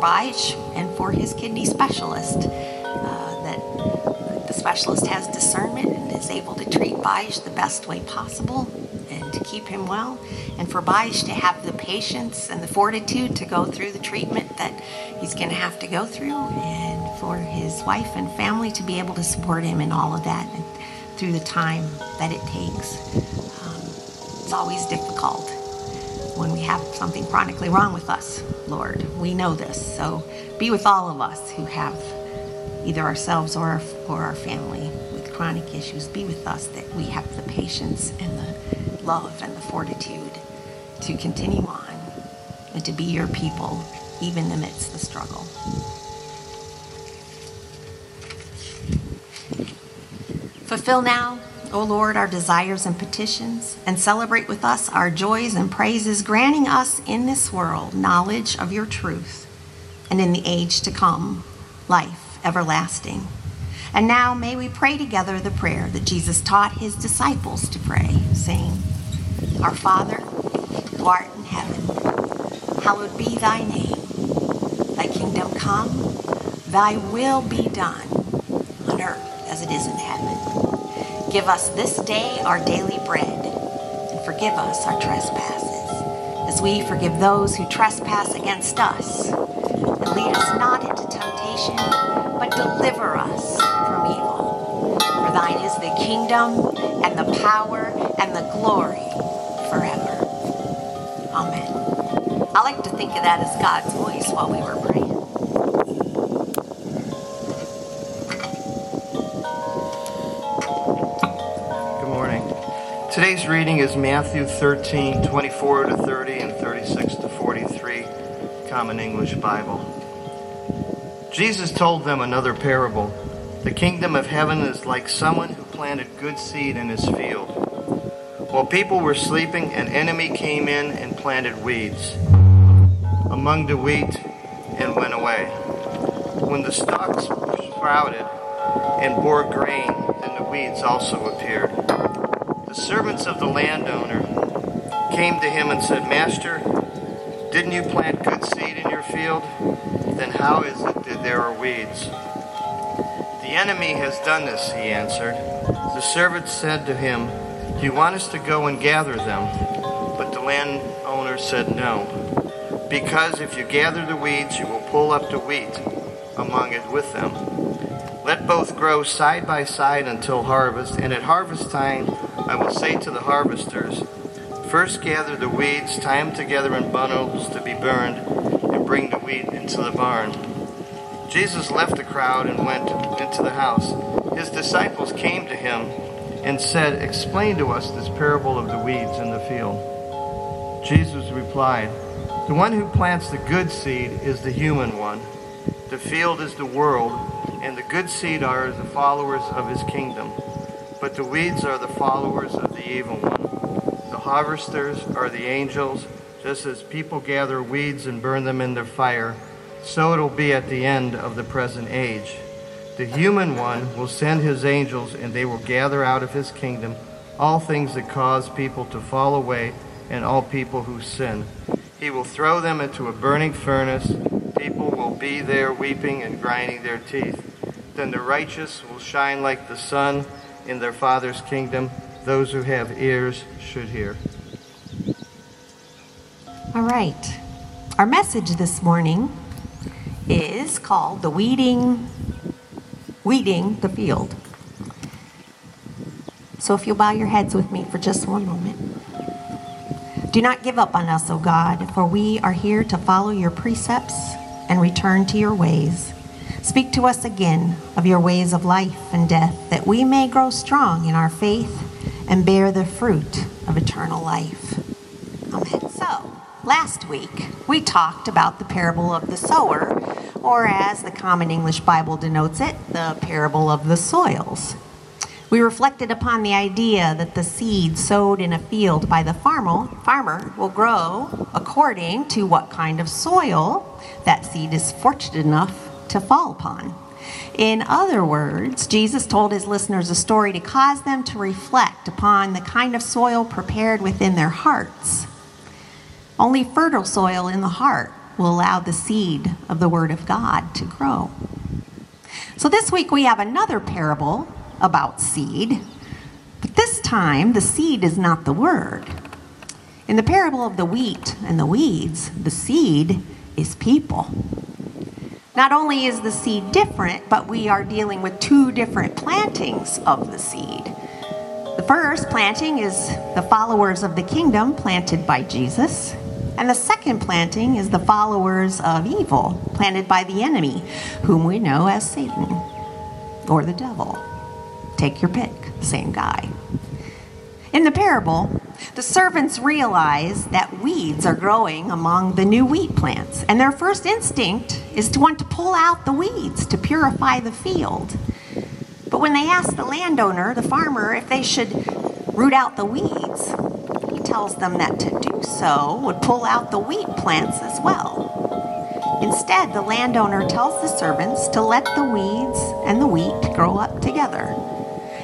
Baich 0.00 0.54
and 0.74 0.90
for 0.96 1.12
his 1.12 1.34
kidney 1.34 1.66
specialist, 1.66 2.38
uh, 2.38 3.42
that 3.44 4.46
the 4.46 4.52
specialist 4.54 5.06
has 5.06 5.28
discernment 5.28 5.88
and 5.88 6.12
is 6.12 6.30
able 6.30 6.54
to 6.54 6.68
treat 6.70 6.94
Baich 6.94 7.44
the 7.44 7.50
best 7.50 7.86
way 7.86 8.00
possible 8.00 8.66
and 9.10 9.32
to 9.32 9.44
keep 9.44 9.66
him 9.66 9.86
well, 9.86 10.18
and 10.58 10.70
for 10.70 10.80
Baich 10.80 11.24
to 11.26 11.32
have 11.32 11.64
the 11.64 11.72
patience 11.72 12.50
and 12.50 12.62
the 12.62 12.68
fortitude 12.68 13.36
to 13.36 13.44
go 13.44 13.64
through 13.64 13.92
the 13.92 13.98
treatment 13.98 14.56
that 14.56 14.72
he's 15.20 15.34
going 15.34 15.48
to 15.50 15.54
have 15.54 15.78
to 15.80 15.86
go 15.86 16.06
through, 16.06 16.36
and 16.36 17.18
for 17.18 17.36
his 17.36 17.82
wife 17.84 18.10
and 18.16 18.30
family 18.36 18.70
to 18.72 18.82
be 18.82 18.98
able 18.98 19.14
to 19.14 19.22
support 19.24 19.64
him 19.64 19.80
in 19.80 19.92
all 19.92 20.14
of 20.14 20.24
that 20.24 20.46
and 20.54 20.64
through 21.18 21.32
the 21.32 21.40
time 21.40 21.84
that 22.18 22.32
it 22.32 22.40
takes. 22.48 22.96
Um, 23.66 23.82
it's 24.42 24.52
always 24.52 24.86
difficult 24.86 25.50
when 26.36 26.52
we 26.52 26.60
have 26.60 26.80
something 26.94 27.26
chronically 27.26 27.68
wrong 27.68 27.92
with 27.92 28.08
us, 28.08 28.42
Lord. 28.66 29.06
We 29.20 29.34
know 29.34 29.54
this, 29.54 29.96
so 29.96 30.24
be 30.58 30.70
with 30.70 30.86
all 30.86 31.10
of 31.10 31.20
us 31.20 31.50
who 31.50 31.66
have 31.66 32.02
either 32.86 33.02
ourselves 33.02 33.54
or 33.54 33.68
our, 33.68 33.82
or 34.08 34.22
our 34.22 34.34
family 34.34 34.88
with 35.12 35.30
chronic 35.34 35.74
issues. 35.74 36.08
Be 36.08 36.24
with 36.24 36.46
us 36.46 36.68
that 36.68 36.94
we 36.94 37.04
have 37.04 37.36
the 37.36 37.42
patience 37.42 38.14
and 38.18 38.38
the 38.38 39.02
love 39.04 39.42
and 39.42 39.54
the 39.54 39.60
fortitude 39.60 40.32
to 41.02 41.16
continue 41.18 41.66
on 41.66 41.94
and 42.72 42.82
to 42.84 42.92
be 42.92 43.04
your 43.04 43.28
people 43.28 43.84
even 44.22 44.50
amidst 44.52 44.92
the 44.92 44.98
struggle. 44.98 45.44
Fulfill 50.64 51.02
now, 51.02 51.38
O 51.72 51.84
Lord, 51.84 52.16
our 52.16 52.26
desires 52.26 52.84
and 52.84 52.98
petitions, 52.98 53.76
and 53.86 53.98
celebrate 53.98 54.48
with 54.48 54.64
us 54.64 54.88
our 54.88 55.10
joys 55.10 55.54
and 55.54 55.70
praises, 55.70 56.22
granting 56.22 56.66
us 56.66 57.00
in 57.06 57.26
this 57.26 57.52
world 57.52 57.94
knowledge 57.94 58.58
of 58.58 58.72
your 58.72 58.86
truth, 58.86 59.46
and 60.10 60.20
in 60.20 60.32
the 60.32 60.42
age 60.44 60.80
to 60.82 60.90
come, 60.90 61.44
life 61.88 62.38
everlasting. 62.44 63.28
And 63.94 64.08
now 64.08 64.34
may 64.34 64.56
we 64.56 64.68
pray 64.68 64.98
together 64.98 65.38
the 65.38 65.50
prayer 65.50 65.88
that 65.88 66.04
Jesus 66.04 66.40
taught 66.40 66.78
his 66.78 66.96
disciples 66.96 67.68
to 67.68 67.78
pray, 67.78 68.18
saying, 68.32 68.72
Our 69.62 69.74
Father, 69.74 70.16
who 70.96 71.06
art 71.06 71.28
in 71.36 71.44
heaven, 71.44 72.82
hallowed 72.82 73.16
be 73.16 73.36
thy 73.36 73.58
name. 73.64 73.94
Thy 74.96 75.06
kingdom 75.06 75.52
come, 75.52 75.88
thy 76.68 76.96
will 77.12 77.42
be 77.42 77.68
done, 77.68 78.08
on 78.88 79.00
earth 79.00 79.48
as 79.48 79.62
it 79.62 79.70
is 79.70 79.86
in 79.86 79.96
heaven. 79.96 80.69
Give 81.30 81.46
us 81.46 81.68
this 81.70 81.96
day 81.98 82.40
our 82.44 82.58
daily 82.64 82.98
bread, 83.06 83.24
and 83.24 84.20
forgive 84.24 84.54
us 84.54 84.84
our 84.84 85.00
trespasses, 85.00 86.52
as 86.52 86.60
we 86.60 86.82
forgive 86.82 87.20
those 87.20 87.54
who 87.54 87.68
trespass 87.68 88.34
against 88.34 88.80
us. 88.80 89.28
And 89.28 90.10
lead 90.10 90.34
us 90.34 90.58
not 90.58 90.82
into 90.82 91.06
temptation, 91.06 91.76
but 92.36 92.50
deliver 92.50 93.16
us 93.16 93.56
from 93.60 94.06
evil. 94.10 94.98
For 94.98 95.30
thine 95.30 95.64
is 95.64 95.74
the 95.76 95.94
kingdom, 96.02 96.74
and 97.04 97.16
the 97.16 97.38
power, 97.44 97.94
and 98.18 98.34
the 98.34 98.50
glory 98.50 98.98
forever. 99.70 100.26
Amen. 101.32 101.70
I 102.56 102.62
like 102.64 102.82
to 102.82 102.90
think 102.90 103.12
of 103.12 103.22
that 103.22 103.38
as 103.38 103.62
God's 103.62 103.94
voice 103.94 104.28
while 104.32 104.50
we 104.50 104.58
were 104.58 104.74
praying. 104.80 104.89
Today's 113.30 113.46
reading 113.46 113.78
is 113.78 113.94
Matthew 113.94 114.44
13, 114.44 115.28
24 115.28 115.84
to 115.84 115.96
30, 115.98 116.32
and 116.32 116.52
36 116.52 117.14
to 117.14 117.28
43, 117.28 118.04
Common 118.68 118.98
English 118.98 119.34
Bible. 119.34 119.78
Jesus 121.32 121.70
told 121.70 122.02
them 122.02 122.22
another 122.22 122.54
parable. 122.54 123.06
The 123.62 123.70
kingdom 123.70 124.16
of 124.16 124.26
heaven 124.26 124.62
is 124.62 124.84
like 124.84 125.08
someone 125.08 125.50
who 125.50 125.62
planted 125.62 126.08
good 126.18 126.40
seed 126.40 126.76
in 126.76 126.88
his 126.88 127.04
field. 127.04 127.46
While 128.50 128.66
people 128.66 128.98
were 128.98 129.14
sleeping, 129.14 129.74
an 129.74 129.86
enemy 129.86 130.36
came 130.36 130.66
in 130.66 130.86
and 130.86 131.16
planted 131.16 131.62
weeds 131.62 132.14
among 133.30 133.66
the 133.66 133.76
wheat 133.76 134.12
and 134.76 134.96
went 134.96 135.14
away. 135.14 135.44
When 136.40 136.62
the 136.62 136.72
stalks 136.72 137.26
sprouted 137.26 138.26
and 139.00 139.14
bore 139.22 139.44
grain, 139.44 139.86
then 140.20 140.34
the 140.34 140.48
weeds 140.50 140.82
also 140.82 141.26
appeared. 141.26 141.79
The 142.70 142.76
servants 142.76 143.26
of 143.26 143.40
the 143.40 143.46
landowner 143.46 144.22
came 145.10 145.40
to 145.40 145.50
him 145.50 145.70
and 145.70 145.82
said, 145.82 146.08
Master, 146.08 146.58
didn't 147.50 147.72
you 147.72 147.82
plant 147.82 148.22
good 148.22 148.44
seed 148.44 148.76
in 148.76 148.88
your 148.88 149.02
field? 149.02 149.42
Then 150.16 150.30
how 150.30 150.62
is 150.62 150.80
it 150.80 151.04
that 151.04 151.20
there 151.24 151.42
are 151.42 151.52
weeds? 151.52 152.06
The 153.42 153.56
enemy 153.56 153.94
has 153.94 154.16
done 154.20 154.44
this, 154.44 154.70
he 154.70 154.92
answered. 154.92 155.34
The 155.34 156.00
servants 156.00 156.52
said 156.52 156.86
to 156.86 156.94
him, 156.94 157.26
Do 157.80 157.84
you 157.84 157.92
want 157.92 158.14
us 158.14 158.28
to 158.28 158.38
go 158.38 158.68
and 158.68 158.80
gather 158.80 159.16
them? 159.16 159.50
But 160.16 160.30
the 160.30 160.40
landowner 160.40 161.38
said, 161.38 161.74
No. 161.74 162.06
Because 162.88 163.40
if 163.40 163.58
you 163.58 163.64
gather 163.64 164.06
the 164.06 164.14
weeds, 164.14 164.60
you 164.60 164.68
will 164.68 164.86
pull 164.92 165.10
up 165.10 165.28
the 165.28 165.40
wheat 165.40 165.76
among 166.36 166.72
it 166.72 166.88
with 166.92 167.12
them. 167.14 167.32
Let 168.24 168.46
both 168.46 168.76
grow 168.76 169.02
side 169.02 169.44
by 169.44 169.64
side 169.64 170.06
until 170.06 170.44
harvest, 170.44 171.00
and 171.00 171.12
at 171.12 171.24
harvest 171.24 171.72
time 171.72 172.06
I 172.50 172.56
will 172.56 172.74
say 172.74 172.96
to 172.96 173.12
the 173.12 173.20
harvesters, 173.20 174.02
First 174.72 175.02
gather 175.02 175.36
the 175.36 175.48
weeds, 175.48 176.00
tie 176.00 176.20
them 176.20 176.34
together 176.34 176.74
in 176.74 176.90
bundles 176.90 177.48
to 177.50 177.62
be 177.62 177.74
burned, 177.74 178.16
and 178.74 178.84
bring 178.84 179.08
the 179.08 179.20
wheat 179.20 179.44
into 179.44 179.76
the 179.76 179.92
barn. 179.92 180.32
Jesus 181.30 181.70
left 181.70 181.94
the 181.94 182.02
crowd 182.02 182.48
and 182.48 182.66
went 182.66 182.90
into 183.20 183.44
the 183.44 183.54
house. 183.54 183.92
His 184.36 184.50
disciples 184.50 185.12
came 185.12 185.46
to 185.46 185.54
him 185.54 185.82
and 186.42 186.60
said, 186.60 187.00
Explain 187.00 187.56
to 187.58 187.68
us 187.68 187.92
this 187.92 188.08
parable 188.08 188.58
of 188.58 188.66
the 188.66 188.78
weeds 188.78 189.16
in 189.18 189.30
the 189.30 189.46
field. 189.48 190.84
Jesus 190.84 191.30
replied, 191.30 191.88
The 192.48 192.54
one 192.54 192.72
who 192.72 192.88
plants 192.88 193.30
the 193.30 193.38
good 193.38 193.70
seed 193.70 194.10
is 194.24 194.42
the 194.42 194.50
human 194.50 194.98
one. 194.98 195.20
The 195.88 195.98
field 195.98 196.40
is 196.40 196.56
the 196.56 196.66
world, 196.66 197.12
and 197.62 197.78
the 197.78 197.84
good 197.84 198.10
seed 198.10 198.42
are 198.42 198.72
the 198.72 198.82
followers 198.82 199.42
of 199.52 199.68
his 199.68 199.84
kingdom. 199.84 200.32
But 201.00 201.16
the 201.16 201.24
weeds 201.24 201.64
are 201.64 201.78
the 201.78 201.88
followers 201.88 202.54
of 202.54 202.74
the 202.74 202.88
evil 202.88 203.16
one. 203.16 204.10
The 204.10 204.18
harvesters 204.18 205.02
are 205.16 205.30
the 205.30 205.46
angels, 205.46 206.06
just 206.42 206.66
as 206.66 206.82
people 206.82 207.20
gather 207.20 207.62
weeds 207.62 208.06
and 208.06 208.20
burn 208.20 208.44
them 208.44 208.60
in 208.60 208.74
their 208.74 208.84
fire 208.84 209.36
so 209.82 210.12
it'll 210.12 210.28
be 210.28 210.52
at 210.52 210.68
the 210.68 210.84
end 210.84 211.14
of 211.14 211.36
the 211.36 211.44
present 211.44 211.88
age. 211.90 212.36
The 212.96 213.06
human 213.06 213.56
one 213.56 213.96
will 213.96 214.08
send 214.08 214.42
his 214.42 214.64
angels, 214.64 215.14
and 215.14 215.32
they 215.32 215.44
will 215.44 215.58
gather 215.58 216.04
out 216.04 216.22
of 216.22 216.32
his 216.32 216.50
kingdom 216.52 216.96
all 217.38 217.58
things 217.58 217.94
that 217.94 218.08
cause 218.08 218.50
people 218.50 218.84
to 218.86 219.00
fall 219.00 219.34
away 219.34 219.72
and 220.10 220.24
all 220.24 220.42
people 220.42 220.82
who 220.82 221.00
sin. 221.00 221.46
He 221.98 222.10
will 222.10 222.24
throw 222.24 222.60
them 222.60 222.80
into 222.80 223.08
a 223.08 223.12
burning 223.12 223.52
furnace. 223.52 224.12
People 224.58 224.90
will 224.90 225.14
be 225.14 225.40
there 225.40 225.72
weeping 225.72 226.22
and 226.22 226.40
grinding 226.40 226.82
their 226.82 226.98
teeth. 226.98 227.46
Then 227.94 228.10
the 228.10 228.20
righteous 228.20 228.82
will 228.84 228.98
shine 228.98 229.42
like 229.42 229.68
the 229.68 229.76
sun 229.76 230.26
in 230.66 230.78
their 230.78 230.92
Father's 230.92 231.40
kingdom. 231.42 231.90
Those 232.24 232.52
who 232.52 232.62
have 232.62 233.00
ears 233.00 233.44
should 233.58 233.88
hear. 233.88 234.16
All 236.74 236.82
right. 236.82 237.38
Our 237.98 238.06
message 238.06 238.50
this 238.56 238.82
morning 238.82 239.36
is 240.28 240.78
called 240.78 241.22
the 241.22 241.30
weeding 241.30 242.08
weeding 243.24 243.78
the 243.80 243.88
field. 243.88 244.34
So 246.58 246.74
if 246.74 246.86
you'll 246.86 246.96
bow 246.96 247.10
your 247.10 247.26
heads 247.26 247.54
with 247.54 247.70
me 247.70 247.84
for 247.84 247.98
just 247.98 248.26
one 248.26 248.46
moment. 248.46 248.78
Do 250.32 250.40
not 250.40 250.62
give 250.62 250.78
up 250.78 250.94
on 250.94 251.08
us, 251.08 251.28
O 251.30 251.38
God, 251.38 251.92
for 251.94 252.06
we 252.06 252.38
are 252.40 252.52
here 252.52 252.84
to 252.84 252.96
follow 252.96 253.30
your 253.30 253.50
precepts 253.50 254.14
and 254.68 254.80
return 254.80 255.26
to 255.26 255.38
your 255.38 255.54
ways. 255.54 256.12
Speak 256.70 256.92
to 256.92 257.04
us 257.04 257.24
again 257.24 257.74
of 257.96 258.06
your 258.06 258.20
ways 258.20 258.52
of 258.52 258.64
life 258.64 259.12
and 259.12 259.28
death, 259.28 259.58
that 259.70 259.88
we 259.88 260.04
may 260.04 260.28
grow 260.28 260.50
strong 260.50 261.04
in 261.08 261.16
our 261.16 261.28
faith 261.28 261.82
and 262.28 262.46
bear 262.46 262.70
the 262.70 262.84
fruit 262.84 263.44
of 263.66 263.76
eternal 263.76 264.22
life. 264.22 264.78
Amen. 265.52 265.90
So, 265.90 266.32
last 266.62 267.08
week 267.08 267.48
we 267.66 267.80
talked 267.80 268.28
about 268.28 268.60
the 268.60 268.64
parable 268.64 269.12
of 269.12 269.26
the 269.26 269.36
sower 269.36 270.00
or 270.44 270.68
as 270.68 271.02
the 271.02 271.10
Common 271.10 271.50
English 271.50 271.80
Bible 271.80 272.16
denotes 272.16 272.60
it, 272.60 272.76
the 272.88 273.18
parable 273.20 273.68
of 273.68 273.88
the 273.88 273.96
soils. 273.96 274.76
We 275.50 275.58
reflected 275.58 276.12
upon 276.12 276.44
the 276.44 276.54
idea 276.54 277.16
that 277.18 277.34
the 277.34 277.42
seed 277.42 277.98
sowed 277.98 278.40
in 278.40 278.52
a 278.52 278.60
field 278.60 279.08
by 279.08 279.24
the 279.24 279.34
farmer, 279.34 279.88
farmer 280.04 280.54
will 280.56 280.68
grow 280.68 281.48
according 281.52 282.28
to 282.28 282.46
what 282.46 282.70
kind 282.70 283.00
of 283.00 283.08
soil 283.08 284.00
that 284.24 284.46
seed 284.46 284.72
is 284.72 284.92
fortunate 284.92 285.44
enough 285.44 285.89
to 286.10 286.20
fall 286.20 286.52
upon. 286.52 286.94
In 287.54 287.82
other 287.82 288.24
words, 288.24 288.86
Jesus 288.86 289.26
told 289.26 289.52
his 289.52 289.66
listeners 289.66 290.10
a 290.10 290.14
story 290.14 290.52
to 290.52 290.60
cause 290.60 291.02
them 291.02 291.22
to 291.24 291.38
reflect 291.38 292.08
upon 292.08 292.52
the 292.52 292.60
kind 292.60 292.94
of 292.94 293.02
soil 293.02 293.44
prepared 293.44 294.00
within 294.00 294.34
their 294.34 294.48
hearts. 294.48 295.26
Only 296.38 296.64
fertile 296.64 297.04
soil 297.04 297.48
in 297.48 297.60
the 297.60 297.68
heart 297.68 298.12
will 298.38 298.50
allow 298.50 298.80
the 298.80 298.92
seed 298.92 299.50
of 299.68 299.80
the 299.80 299.88
Word 299.88 300.10
of 300.10 300.26
God 300.26 300.74
to 300.76 300.84
grow. 300.84 301.30
So 302.56 302.68
this 302.68 302.90
week 302.90 303.10
we 303.10 303.24
have 303.24 303.38
another 303.38 303.80
parable 303.80 304.48
about 304.80 305.20
seed, 305.20 305.80
but 306.62 306.76
this 306.76 307.00
time 307.00 307.52
the 307.52 307.60
seed 307.60 308.02
is 308.02 308.16
not 308.16 308.44
the 308.44 308.54
Word. 308.54 309.04
In 310.08 310.16
the 310.16 310.22
parable 310.22 310.66
of 310.66 310.76
the 310.76 310.84
wheat 310.86 311.36
and 311.44 311.58
the 311.58 311.66
weeds, 311.66 312.30
the 312.30 312.50
seed 312.50 313.22
is 313.56 313.74
people. 313.76 314.30
Not 315.56 315.72
only 315.72 316.06
is 316.06 316.20
the 316.20 316.30
seed 316.30 316.70
different, 316.70 317.28
but 317.28 317.48
we 317.48 317.68
are 317.68 317.82
dealing 317.82 318.22
with 318.22 318.38
two 318.38 318.70
different 318.70 319.16
plantings 319.16 319.98
of 320.06 320.30
the 320.30 320.38
seed. 320.38 320.84
The 321.76 321.84
first 321.88 322.30
planting 322.30 322.78
is 322.78 323.08
the 323.34 323.46
followers 323.50 324.04
of 324.04 324.14
the 324.14 324.22
kingdom 324.22 324.74
planted 324.74 325.26
by 325.26 325.42
Jesus, 325.42 326.14
and 326.56 326.68
the 326.68 326.74
second 326.74 327.20
planting 327.20 327.76
is 327.76 327.90
the 327.90 327.98
followers 327.98 328.80
of 328.80 329.06
evil, 329.06 329.60
planted 329.74 330.06
by 330.06 330.22
the 330.24 330.42
enemy, 330.42 330.84
whom 331.22 331.44
we 331.44 331.58
know 331.58 331.88
as 331.88 332.08
Satan 332.08 332.52
or 333.48 333.64
the 333.64 333.72
devil. 333.72 334.18
Take 334.96 335.20
your 335.20 335.30
pick, 335.30 335.50
same 335.80 336.12
guy. 336.12 336.48
In 337.72 337.82
the 337.84 337.90
parable, 337.90 338.60
the 338.94 339.02
servants 339.02 339.58
realize 339.58 340.46
that 340.46 340.78
weeds 340.80 341.26
are 341.26 341.34
growing 341.34 341.90
among 341.90 342.34
the 342.34 342.44
new 342.44 342.64
wheat 342.64 342.94
plants, 342.94 343.44
and 343.48 343.58
their 343.58 343.72
first 343.72 344.06
instinct 344.06 344.79
is 344.94 345.08
to 345.10 345.20
want 345.20 345.38
to 345.38 345.44
pull 345.44 345.74
out 345.74 346.04
the 346.04 346.12
weeds 346.12 346.66
to 346.66 346.78
purify 346.78 347.40
the 347.40 347.52
field. 347.52 348.16
But 349.08 349.20
when 349.20 349.32
they 349.32 349.48
ask 349.48 349.76
the 349.76 349.84
landowner, 349.84 350.54
the 350.54 350.62
farmer, 350.62 351.14
if 351.14 351.28
they 351.28 351.42
should 351.42 351.72
root 352.34 352.52
out 352.52 352.76
the 352.76 352.84
weeds, 352.84 353.48
he 354.12 354.20
tells 354.20 354.56
them 354.56 354.78
that 354.78 354.98
to 355.00 355.20
do 355.20 355.42
so 355.42 356.00
would 356.04 356.22
pull 356.22 356.44
out 356.44 356.70
the 356.70 356.78
wheat 356.78 357.08
plants 357.16 357.58
as 357.60 357.80
well. 357.82 359.20
Instead, 359.22 359.74
the 359.74 359.82
landowner 359.82 360.48
tells 360.48 360.80
the 360.80 360.96
servants 360.96 361.48
to 361.48 361.60
let 361.60 361.84
the 361.94 362.04
weeds 362.04 362.58
and 362.86 363.00
the 363.00 363.06
wheat 363.06 363.54
grow 363.54 363.76
up 363.76 364.00
together. 364.00 364.54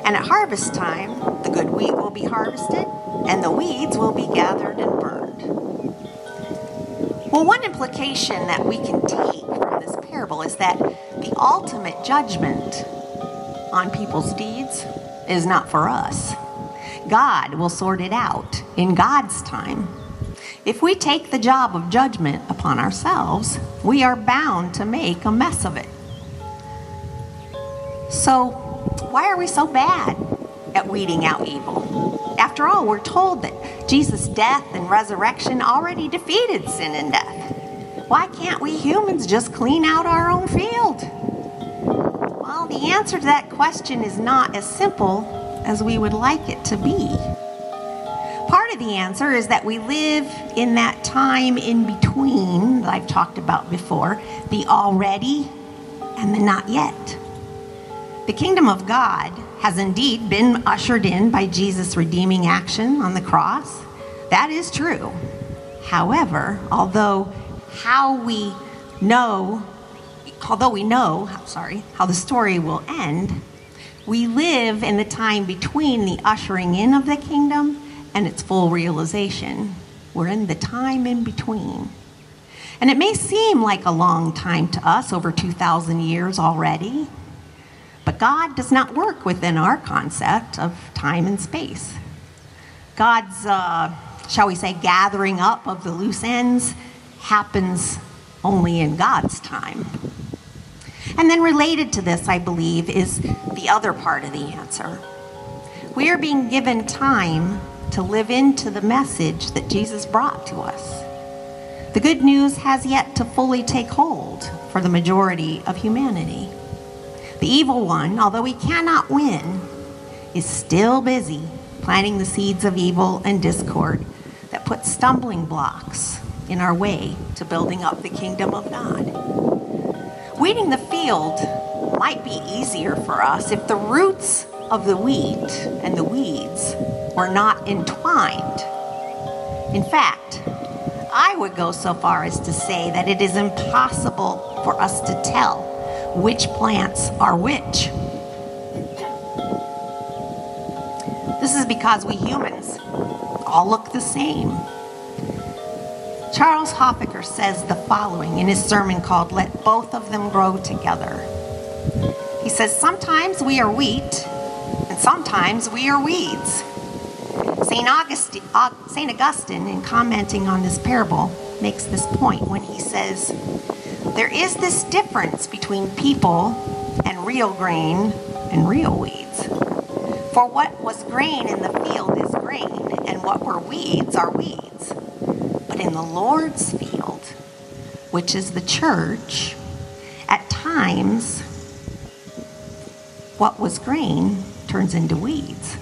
And 0.05 0.15
at 0.15 0.27
harvest 0.27 0.75
time, 0.75 1.19
the 1.43 1.51
good 1.51 1.71
wheat 1.71 1.93
will 1.93 2.11
be 2.11 2.25
harvested 2.25 2.87
and 3.27 3.43
the 3.43 3.51
weeds 3.51 3.97
will 3.97 4.13
be 4.13 4.27
gathered 4.35 4.79
and 4.79 5.01
burned. 5.01 5.43
Well, 7.33 7.45
one 7.45 7.65
implication 7.65 8.47
that 8.47 8.65
we 8.65 8.77
can 8.77 9.01
take 9.01 9.46
is 10.27 10.57
that 10.57 10.79
the 10.79 11.33
ultimate 11.39 12.05
judgment 12.05 12.85
on 13.73 13.91
people's 13.91 14.35
deeds 14.35 14.85
is 15.29 15.47
not 15.47 15.71
for 15.71 15.89
us. 15.89 16.35
God 17.09 17.55
will 17.55 17.69
sort 17.69 18.01
it 18.01 18.13
out 18.13 18.63
in 18.77 18.95
God's 18.95 19.41
time. 19.43 19.89
If 20.65 20.83
we 20.83 20.97
take 20.97 21.31
the 21.31 21.39
job 21.39 21.77
of 21.77 21.91
judgment 21.91 22.43
upon 22.51 22.81
ourselves, 22.81 23.61
we 23.85 24.03
are 24.03 24.17
bound 24.17 24.75
to 24.75 24.85
make 24.85 25.25
a 25.25 25.31
mess 25.31 25.65
of 25.65 25.77
it. 25.77 25.87
So, 28.11 28.51
why 29.11 29.29
are 29.29 29.39
we 29.39 29.47
so 29.47 29.67
bad 29.67 30.17
at 30.75 30.89
weeding 30.89 31.25
out 31.25 31.47
evil? 31.47 32.37
After 32.39 32.67
all, 32.67 32.85
we're 32.85 32.99
told 32.99 33.43
that 33.43 33.89
Jesus' 33.89 34.27
death 34.27 34.65
and 34.75 34.91
resurrection 34.91 35.63
already 35.63 36.09
defeated 36.09 36.69
sin 36.69 36.95
and 36.95 37.13
death. 37.13 37.26
Why 38.09 38.29
can't 38.29 38.63
we 38.63 38.77
humans 38.77 39.27
just 39.27 39.53
clean 39.53 39.85
out 39.85 40.07
our 40.07 40.31
own 40.31 40.47
field? 40.47 41.03
Well, 42.41 42.69
the 42.69 42.93
answer 42.93 43.19
to 43.19 43.25
that 43.25 43.51
question 43.51 44.05
is 44.05 44.17
not 44.17 44.55
as 44.55 44.65
simple 44.65 45.25
as 45.67 45.83
we 45.83 45.99
would 45.99 46.13
like 46.13 46.49
it 46.49 46.65
to 46.67 46.77
be. 46.77 47.09
Part 48.49 48.73
of 48.73 48.79
the 48.79 48.95
answer 48.95 49.33
is 49.33 49.49
that 49.49 49.65
we 49.65 49.81
live 49.81 50.25
in 50.57 50.77
that 50.77 51.03
time 51.03 51.59
in 51.59 51.85
between 51.85 52.83
that 52.83 52.95
I've 52.95 53.09
talked 53.09 53.39
about 53.39 53.71
before 53.71 54.23
the 54.51 54.65
already 54.67 55.51
and 56.17 56.33
the 56.33 56.39
not 56.39 56.69
yet. 56.69 57.19
The 58.29 58.33
kingdom 58.33 58.69
of 58.69 58.87
God 58.87 59.33
has 59.59 59.79
indeed 59.79 60.31
been 60.31 60.63
ushered 60.65 61.07
in 61.07 61.33
by 61.33 61.49
Jesus' 61.49 61.97
redeeming 61.97 62.47
action 62.47 63.03
on 63.03 63.15
the 63.15 63.21
cross. 63.21 63.83
That 64.31 64.51
is 64.51 64.71
true. 64.71 65.13
However, 65.83 66.61
although 66.71 67.33
how 67.77 68.17
we 68.17 68.53
know, 69.01 69.63
although 70.49 70.71
we 70.71 70.83
know, 70.83 71.29
sorry, 71.45 71.83
how 71.95 72.07
the 72.07 72.15
story 72.15 72.59
will 72.59 72.83
end, 72.89 73.41
we 74.07 74.27
live 74.27 74.83
in 74.83 74.97
the 74.97 75.05
time 75.05 75.45
between 75.45 76.05
the 76.05 76.19
ushering 76.25 76.75
in 76.75 76.95
of 76.95 77.07
the 77.07 77.17
kingdom 77.17 77.81
and 78.15 78.27
its 78.27 78.43
full 78.43 78.71
realization. 78.71 79.75
We're 80.15 80.29
in 80.29 80.47
the 80.47 80.55
time 80.55 81.07
in 81.07 81.25
between. 81.25 81.91
And 82.81 82.91
it 82.91 82.97
may 82.97 83.15
seem 83.15 83.63
like 83.63 83.85
a 83.85 83.91
long 83.91 84.33
time 84.33 84.69
to 84.69 84.89
us, 84.89 85.13
over 85.13 85.33
2,000 85.33 86.01
years 86.01 86.39
already, 86.39 87.09
but 88.05 88.19
God 88.19 88.55
does 88.55 88.71
not 88.71 88.95
work 88.95 89.25
within 89.25 89.57
our 89.57 89.77
concept 89.77 90.59
of 90.59 90.91
time 90.95 91.27
and 91.27 91.41
space. 91.41 91.95
God's, 92.95 93.45
uh, 93.45 93.95
shall 94.29 94.47
we 94.47 94.55
say, 94.55 94.75
gathering 94.75 95.41
up 95.41 95.67
of 95.67 95.85
the 95.85 95.91
loose 95.91 96.23
ends 96.23 96.75
happens 97.21 97.99
only 98.45 98.81
in 98.81 98.97
God's 98.97 99.41
time. 99.41 99.87
And 101.19 101.31
then, 101.31 101.41
related 101.41 101.93
to 101.95 102.03
this, 102.03 102.29
I 102.29 102.39
believe, 102.39 102.91
is 102.91 103.21
the 103.21 103.69
other 103.69 103.93
part 103.93 104.25
of 104.25 104.33
the 104.33 104.53
answer. 104.53 104.99
We 105.95 106.11
are 106.11 106.19
being 106.19 106.49
given 106.49 106.87
time 106.87 107.61
to 107.93 108.03
live 108.03 108.31
into 108.31 108.71
the 108.71 108.83
message 108.83 109.53
that 109.53 109.71
Jesus 109.71 110.05
brought 110.05 110.47
to 110.49 110.57
us. 110.57 111.03
The 111.95 112.01
good 112.01 112.23
news 112.23 112.59
has 112.59 112.85
yet 112.85 113.17
to 113.17 113.25
fully 113.25 113.63
take 113.63 113.89
hold 113.89 114.45
for 114.71 114.81
the 114.81 114.89
majority 114.89 115.63
of 115.67 115.77
humanity. 115.77 116.49
The 117.41 117.49
evil 117.49 117.87
one, 117.87 118.19
although 118.19 118.45
he 118.45 118.55
cannot 118.55 119.09
win, 119.09 119.61
is 120.35 120.45
still 120.45 121.01
busy 121.01 121.43
planting 121.81 122.19
the 122.19 122.27
seeds 122.27 122.65
of 122.65 122.77
evil 122.77 123.23
and 123.25 123.41
discord 123.41 124.05
that 124.51 124.67
put 124.67 124.85
stumbling 124.85 125.47
blocks 125.47 126.19
in 126.49 126.61
our 126.61 126.75
way 126.75 127.17
to 127.37 127.45
building 127.45 127.83
up 127.83 128.03
the 128.03 128.09
kingdom 128.09 128.55
of 128.55 128.71
God. 128.71 129.07
Weeding 130.39 130.71
the 130.71 130.79
field 130.79 131.41
might 131.99 132.23
be 132.25 132.41
easier 132.47 132.95
for 132.95 133.23
us 133.23 133.51
if 133.51 133.67
the 133.67 133.77
roots 133.77 134.47
of 134.71 134.87
the 134.87 134.97
wheat 134.97 135.51
and 135.83 135.97
the 135.97 136.05
weeds 136.05 136.75
were 137.17 137.33
not 137.33 137.67
entwined. 137.69 138.61
In 139.75 139.83
fact, 139.85 140.43
I 141.13 141.35
would 141.37 141.57
go 141.57 141.73
so 141.73 141.95
far 141.95 142.25
as 142.25 142.39
to 142.41 142.53
say 142.53 142.91
that 142.91 143.09
it 143.09 143.21
is 143.21 143.37
impossible 143.37 144.63
for 144.65 144.81
us 144.81 145.01
to 145.01 145.23
tell 145.25 145.63
which 146.17 146.47
plants 146.49 147.09
are 147.21 147.37
which. 147.37 147.91
This 151.41 151.57
is 151.57 151.67
because 151.67 152.05
we 152.05 152.17
humans 152.17 152.79
all 153.47 153.69
look 153.69 153.93
the 153.93 154.01
same. 154.01 154.51
Charles 156.35 156.73
Hoffacker 156.73 157.25
says 157.25 157.65
the 157.65 157.75
following 157.75 158.39
in 158.39 158.49
his 158.49 158.63
sermon 158.63 159.01
called 159.01 159.33
Let 159.33 159.65
Both 159.65 159.95
of 159.95 160.11
Them 160.11 160.29
Grow 160.29 160.57
Together. 160.59 161.25
He 162.43 162.49
says, 162.49 162.77
Sometimes 162.79 163.43
we 163.43 163.61
are 163.61 163.71
wheat, 163.71 164.27
and 164.89 164.99
sometimes 164.99 165.71
we 165.71 165.89
are 165.89 166.03
weeds. 166.03 166.63
St. 167.69 167.89
Augustine, 167.89 168.43
St. 168.89 169.13
Augustine, 169.13 169.67
in 169.69 169.83
commenting 169.83 170.49
on 170.49 170.63
this 170.63 170.79
parable, 170.79 171.31
makes 171.63 171.85
this 171.85 172.07
point 172.07 172.49
when 172.49 172.63
he 172.63 172.81
says, 172.81 173.29
There 174.17 174.33
is 174.33 174.55
this 174.57 174.85
difference 174.85 175.47
between 175.47 175.89
people 175.91 177.01
and 177.07 177.25
real 177.27 177.53
grain 177.55 178.13
and 178.51 178.69
real 178.69 178.99
weeds. 178.99 179.47
For 180.35 180.47
what 180.49 180.83
was 180.83 181.03
grain 181.05 181.49
in 181.49 181.63
the 181.63 181.73
field 181.85 182.19
is 182.19 182.35
grain, 182.35 182.69
and 183.07 183.23
what 183.23 183.43
were 183.43 183.59
weeds 183.59 184.17
are 184.17 184.31
weeds. 184.33 184.93
In 185.79 185.93
the 185.93 186.03
Lord's 186.03 186.73
field, 186.73 187.23
which 188.11 188.35
is 188.35 188.53
the 188.53 188.63
church, 188.63 189.55
at 190.27 190.49
times, 190.49 191.43
what 193.37 193.61
was 193.61 193.79
grain 193.79 194.43
turns 194.69 194.95
into 194.95 195.17
weeds. 195.17 195.77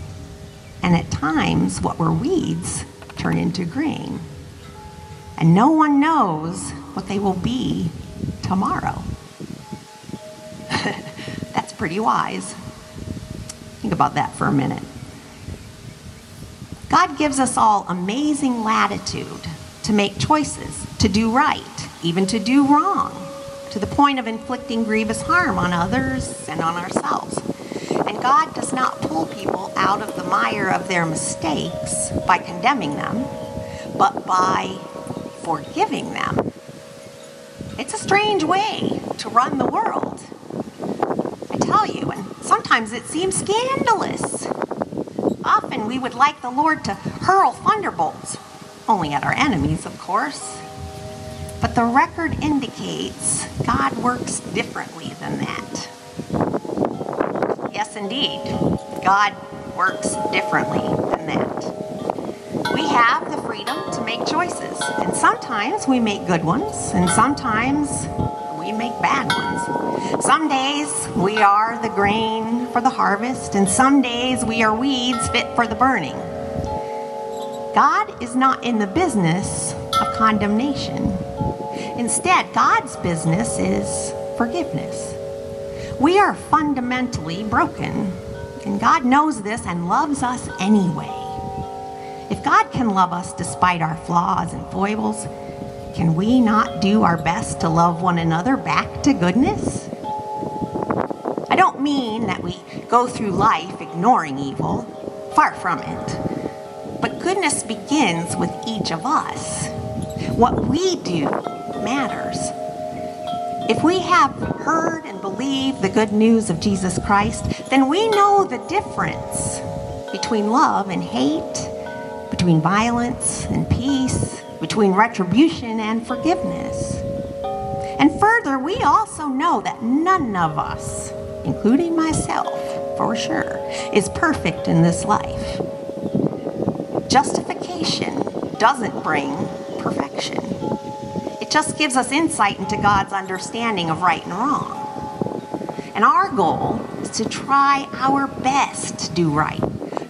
And 0.83 0.97
at 0.97 1.11
times, 1.13 1.81
what 1.81 1.99
were 1.99 2.13
weeds 2.13 2.85
turn 3.17 3.39
into 3.39 3.65
grain. 3.65 4.19
And 5.39 5.55
no 5.55 5.71
one 5.71 6.01
knows 6.01 6.73
what 6.95 7.07
they 7.07 7.21
will 7.21 7.35
be 7.35 7.89
tomorrow. 8.43 9.01
That's 11.55 11.73
pretty 11.73 12.01
wise. 12.01 12.53
Think 13.81 13.95
about 13.95 14.15
that 14.15 14.35
for 14.35 14.49
a 14.49 14.53
minute. 14.53 14.83
God 16.89 17.17
gives 17.17 17.39
us 17.39 17.57
all 17.57 17.87
amazing 17.89 18.65
latitude 18.65 19.49
to 19.85 19.93
make 19.93 20.19
choices, 20.19 20.87
to 20.99 21.09
do 21.09 21.31
right, 21.31 21.89
even 22.03 22.27
to 22.27 22.39
do 22.39 22.67
wrong, 22.67 23.13
to 23.71 23.79
the 23.79 23.87
point 23.87 24.19
of 24.19 24.27
inflicting 24.27 24.85
grievous 24.85 25.23
harm 25.23 25.59
on 25.59 25.73
others 25.73 26.49
and 26.49 26.61
on 26.61 26.75
ourselves. 26.77 27.39
And 28.07 28.21
God 28.23 28.55
does 28.55 28.73
not 28.73 29.01
pull 29.03 29.27
people 29.27 29.73
out 29.77 30.01
of 30.01 30.17
the 30.17 30.25
mire 30.25 30.71
of 30.71 30.89
their 30.89 31.05
mistakes 31.05 32.11
by 32.27 32.39
condemning 32.39 32.97
them, 32.97 33.25
but 33.99 34.27
by 34.27 34.77
forgiving 35.43 36.13
them. 36.15 36.53
It's 37.79 37.93
a 37.93 37.99
strange 37.99 38.43
way 38.43 39.03
to 39.19 39.29
run 39.29 39.59
the 39.59 39.67
world. 39.67 40.21
I 41.51 41.59
tell 41.59 41.87
you, 41.87 42.11
and 42.11 42.25
sometimes 42.37 42.93
it 42.93 43.05
seems 43.05 43.37
scandalous. 43.37 44.47
Often 45.45 45.87
we 45.87 45.99
would 45.99 46.15
like 46.15 46.41
the 46.41 46.51
Lord 46.51 46.85
to 46.85 46.95
hurl 46.95 47.53
thunderbolts, 47.53 48.39
only 48.89 49.13
at 49.13 49.25
our 49.25 49.35
enemies, 49.35 49.87
of 49.87 49.99
course. 49.99 50.61
But 51.61 51.75
the 51.75 51.85
record 51.85 52.43
indicates 52.43 53.47
God 53.65 53.97
works 53.99 54.41
differently 54.41 55.15
than 55.21 55.39
that. 55.39 55.89
Yes, 57.73 57.97
indeed, 57.97 58.43
God 59.03 59.35
works 59.77 60.15
differently 60.31 60.81
than 61.17 61.27
that. 61.27 62.75
We 62.75 62.87
have 62.89 63.31
the 63.31 63.41
freedom 63.43 63.77
to 63.93 64.05
make 64.05 64.27
choices, 64.27 64.81
and 64.99 65.15
sometimes 65.15 65.89
we 65.89 66.01
make 66.01 66.27
good 66.27 66.45
ones, 66.45 66.93
and 66.95 67.09
sometimes 67.09 67.89
we 68.59 68.73
make 68.73 68.93
bad 69.01 69.27
ones. 69.33 70.25
Some 70.25 70.49
days 70.49 71.09
we 71.17 71.39
are 71.39 71.81
the 71.83 71.89
grain 71.89 72.67
for 72.73 72.81
the 72.81 72.91
harvest, 72.91 73.55
and 73.55 73.69
some 73.69 74.03
days 74.03 74.45
we 74.45 74.63
are 74.63 74.75
weeds 74.75 75.29
fit 75.29 75.55
for 75.55 75.67
the 75.67 75.75
burning. 75.75 76.17
God 77.75 78.23
is 78.23 78.37
not 78.37 78.63
in 78.63 78.79
the 78.79 78.87
business 78.87 79.73
of 80.01 80.15
condemnation. 80.15 81.13
Instead, 81.99 82.53
God's 82.55 82.95
business 82.99 83.59
is 83.59 84.13
forgiveness. 84.39 85.13
We 85.99 86.21
are 86.21 86.37
fundamentally 86.37 87.43
broken, 87.43 88.13
and 88.65 88.79
God 88.79 89.05
knows 89.05 89.43
this 89.43 89.67
and 89.67 89.89
loves 89.89 90.23
us 90.23 90.49
anyway. 90.61 91.11
If 92.31 92.45
God 92.45 92.71
can 92.71 92.91
love 92.91 93.13
us 93.13 93.35
despite 93.35 93.83
our 93.83 93.97
flaws 94.07 94.53
and 94.53 94.65
foibles, 94.71 95.25
can 95.97 96.15
we 96.15 96.41
not 96.41 96.81
do 96.81 97.03
our 97.03 97.17
best 97.17 97.61
to 97.63 97.69
love 97.69 98.03
one 98.03 98.19
another 98.19 98.57
back 98.57 99.03
to 99.03 99.13
goodness? 99.13 99.89
I 101.51 101.57
don't 101.57 101.81
mean 101.81 102.29
that 102.29 102.41
we 102.41 102.57
go 102.89 103.09
through 103.09 103.33
life 103.33 103.81
ignoring 103.81 104.39
evil, 104.39 104.83
far 105.35 105.55
from 105.55 105.81
it. 105.81 106.34
Goodness 107.25 107.63
begins 107.63 108.37
with 108.37 108.51
each 108.69 108.93
of 108.93 109.07
us. 109.07 109.67
What 110.37 110.67
we 110.67 110.97
do 110.97 111.23
matters. 111.83 112.37
If 113.67 113.83
we 113.83 113.99
have 114.01 114.33
heard 114.33 115.07
and 115.07 115.23
believed 115.23 115.81
the 115.81 115.89
good 115.89 116.13
news 116.13 116.51
of 116.51 116.61
Jesus 116.61 116.99
Christ, 117.07 117.71
then 117.71 117.89
we 117.89 118.11
know 118.11 118.45
the 118.45 118.59
difference 118.69 119.59
between 120.13 120.49
love 120.49 120.91
and 120.91 121.03
hate, 121.03 122.31
between 122.31 122.61
violence 122.61 123.47
and 123.47 123.71
peace, 123.71 124.43
between 124.61 124.93
retribution 124.93 125.81
and 125.81 126.07
forgiveness. 126.07 126.95
And 127.99 128.21
further, 128.21 128.59
we 128.59 128.77
also 128.83 129.29
know 129.29 129.63
that 129.63 129.83
none 129.83 130.37
of 130.37 130.59
us, 130.59 131.11
including 131.47 131.97
myself 131.97 132.53
for 132.99 133.17
sure, 133.17 133.59
is 133.95 134.11
perfect 134.11 134.69
in 134.69 134.83
this 134.83 135.07
life. 135.07 135.74
Justification 137.15 138.15
doesn't 138.59 139.05
bring 139.05 139.37
perfection 139.79 140.45
it 141.41 141.51
just 141.51 141.77
gives 141.77 141.95
us 141.95 142.11
insight 142.11 142.59
into 142.59 142.77
God's 142.79 143.13
understanding 143.13 143.91
of 143.91 144.01
right 144.01 144.25
and 144.25 144.33
wrong. 144.33 144.81
And 145.95 146.03
our 146.03 146.31
goal 146.31 146.81
is 147.03 147.11
to 147.11 147.29
try 147.29 147.87
our 147.93 148.27
best 148.27 148.99
to 149.01 149.13
do 149.13 149.31
right, 149.31 149.63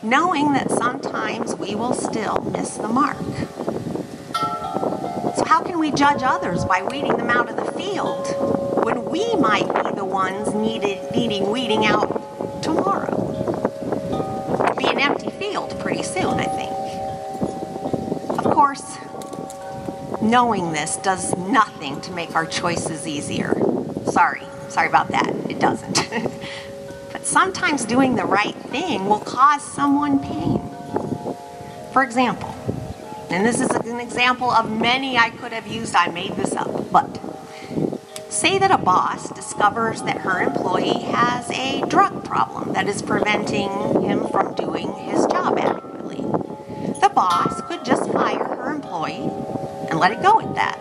knowing 0.02 0.52
that 0.52 0.70
sometimes 0.70 1.56
we 1.56 1.74
will 1.74 1.92
still 1.92 2.38
miss 2.52 2.76
the 2.76 2.86
mark. 2.86 3.18
So, 5.36 5.44
how 5.44 5.60
can 5.62 5.80
we 5.80 5.90
judge 5.90 6.22
others 6.22 6.64
by 6.64 6.82
weeding 6.82 7.16
them 7.16 7.30
out 7.30 7.50
of 7.50 7.56
the 7.56 7.72
field 7.72 8.28
when 8.84 9.04
we 9.06 9.34
might 9.34 9.66
be 9.66 9.90
the 9.96 10.04
ones 10.04 10.54
needed, 10.54 11.10
needing 11.14 11.50
weeding 11.50 11.84
out 11.84 12.62
tomorrow. 12.62 13.32
It'll 14.62 14.76
be 14.76 14.86
an 14.86 15.00
empty 15.00 15.30
field 15.30 15.78
pretty 15.80 16.04
soon, 16.04 16.38
I 16.38 16.44
think. 16.44 16.63
Course, 18.64 18.98
knowing 20.22 20.72
this 20.72 20.96
does 20.96 21.36
nothing 21.36 22.00
to 22.00 22.12
make 22.12 22.34
our 22.34 22.46
choices 22.46 23.06
easier. 23.06 23.52
Sorry, 24.06 24.40
sorry 24.70 24.88
about 24.88 25.08
that. 25.08 25.28
It 25.50 25.60
doesn't. 25.60 26.08
but 27.12 27.26
sometimes 27.26 27.84
doing 27.84 28.14
the 28.14 28.24
right 28.24 28.54
thing 28.54 29.04
will 29.04 29.20
cause 29.20 29.62
someone 29.62 30.18
pain. 30.18 30.62
For 31.92 32.02
example, 32.02 32.56
and 33.28 33.44
this 33.44 33.60
is 33.60 33.68
an 33.68 34.00
example 34.00 34.50
of 34.50 34.70
many 34.70 35.18
I 35.18 35.28
could 35.28 35.52
have 35.52 35.66
used, 35.66 35.94
I 35.94 36.08
made 36.08 36.32
this 36.32 36.54
up, 36.54 36.90
but 36.90 37.20
say 38.30 38.56
that 38.56 38.70
a 38.70 38.78
boss 38.78 39.28
discovers 39.28 40.00
that 40.04 40.22
her 40.22 40.40
employee 40.40 41.02
has 41.02 41.50
a 41.50 41.82
drug 41.88 42.24
problem 42.24 42.72
that 42.72 42.88
is 42.88 43.02
preventing 43.02 43.68
him 44.00 44.26
from 44.28 44.54
doing 44.54 44.90
his 44.94 45.26
job 45.26 45.58
adequately. 45.58 46.22
The 47.02 47.10
boss 47.14 47.60
could 47.68 47.84
just 47.84 48.10
fire 48.10 48.53
employee 48.74 49.30
and 49.90 49.98
let 49.98 50.12
it 50.12 50.22
go 50.22 50.40
at 50.40 50.54
that. 50.54 50.78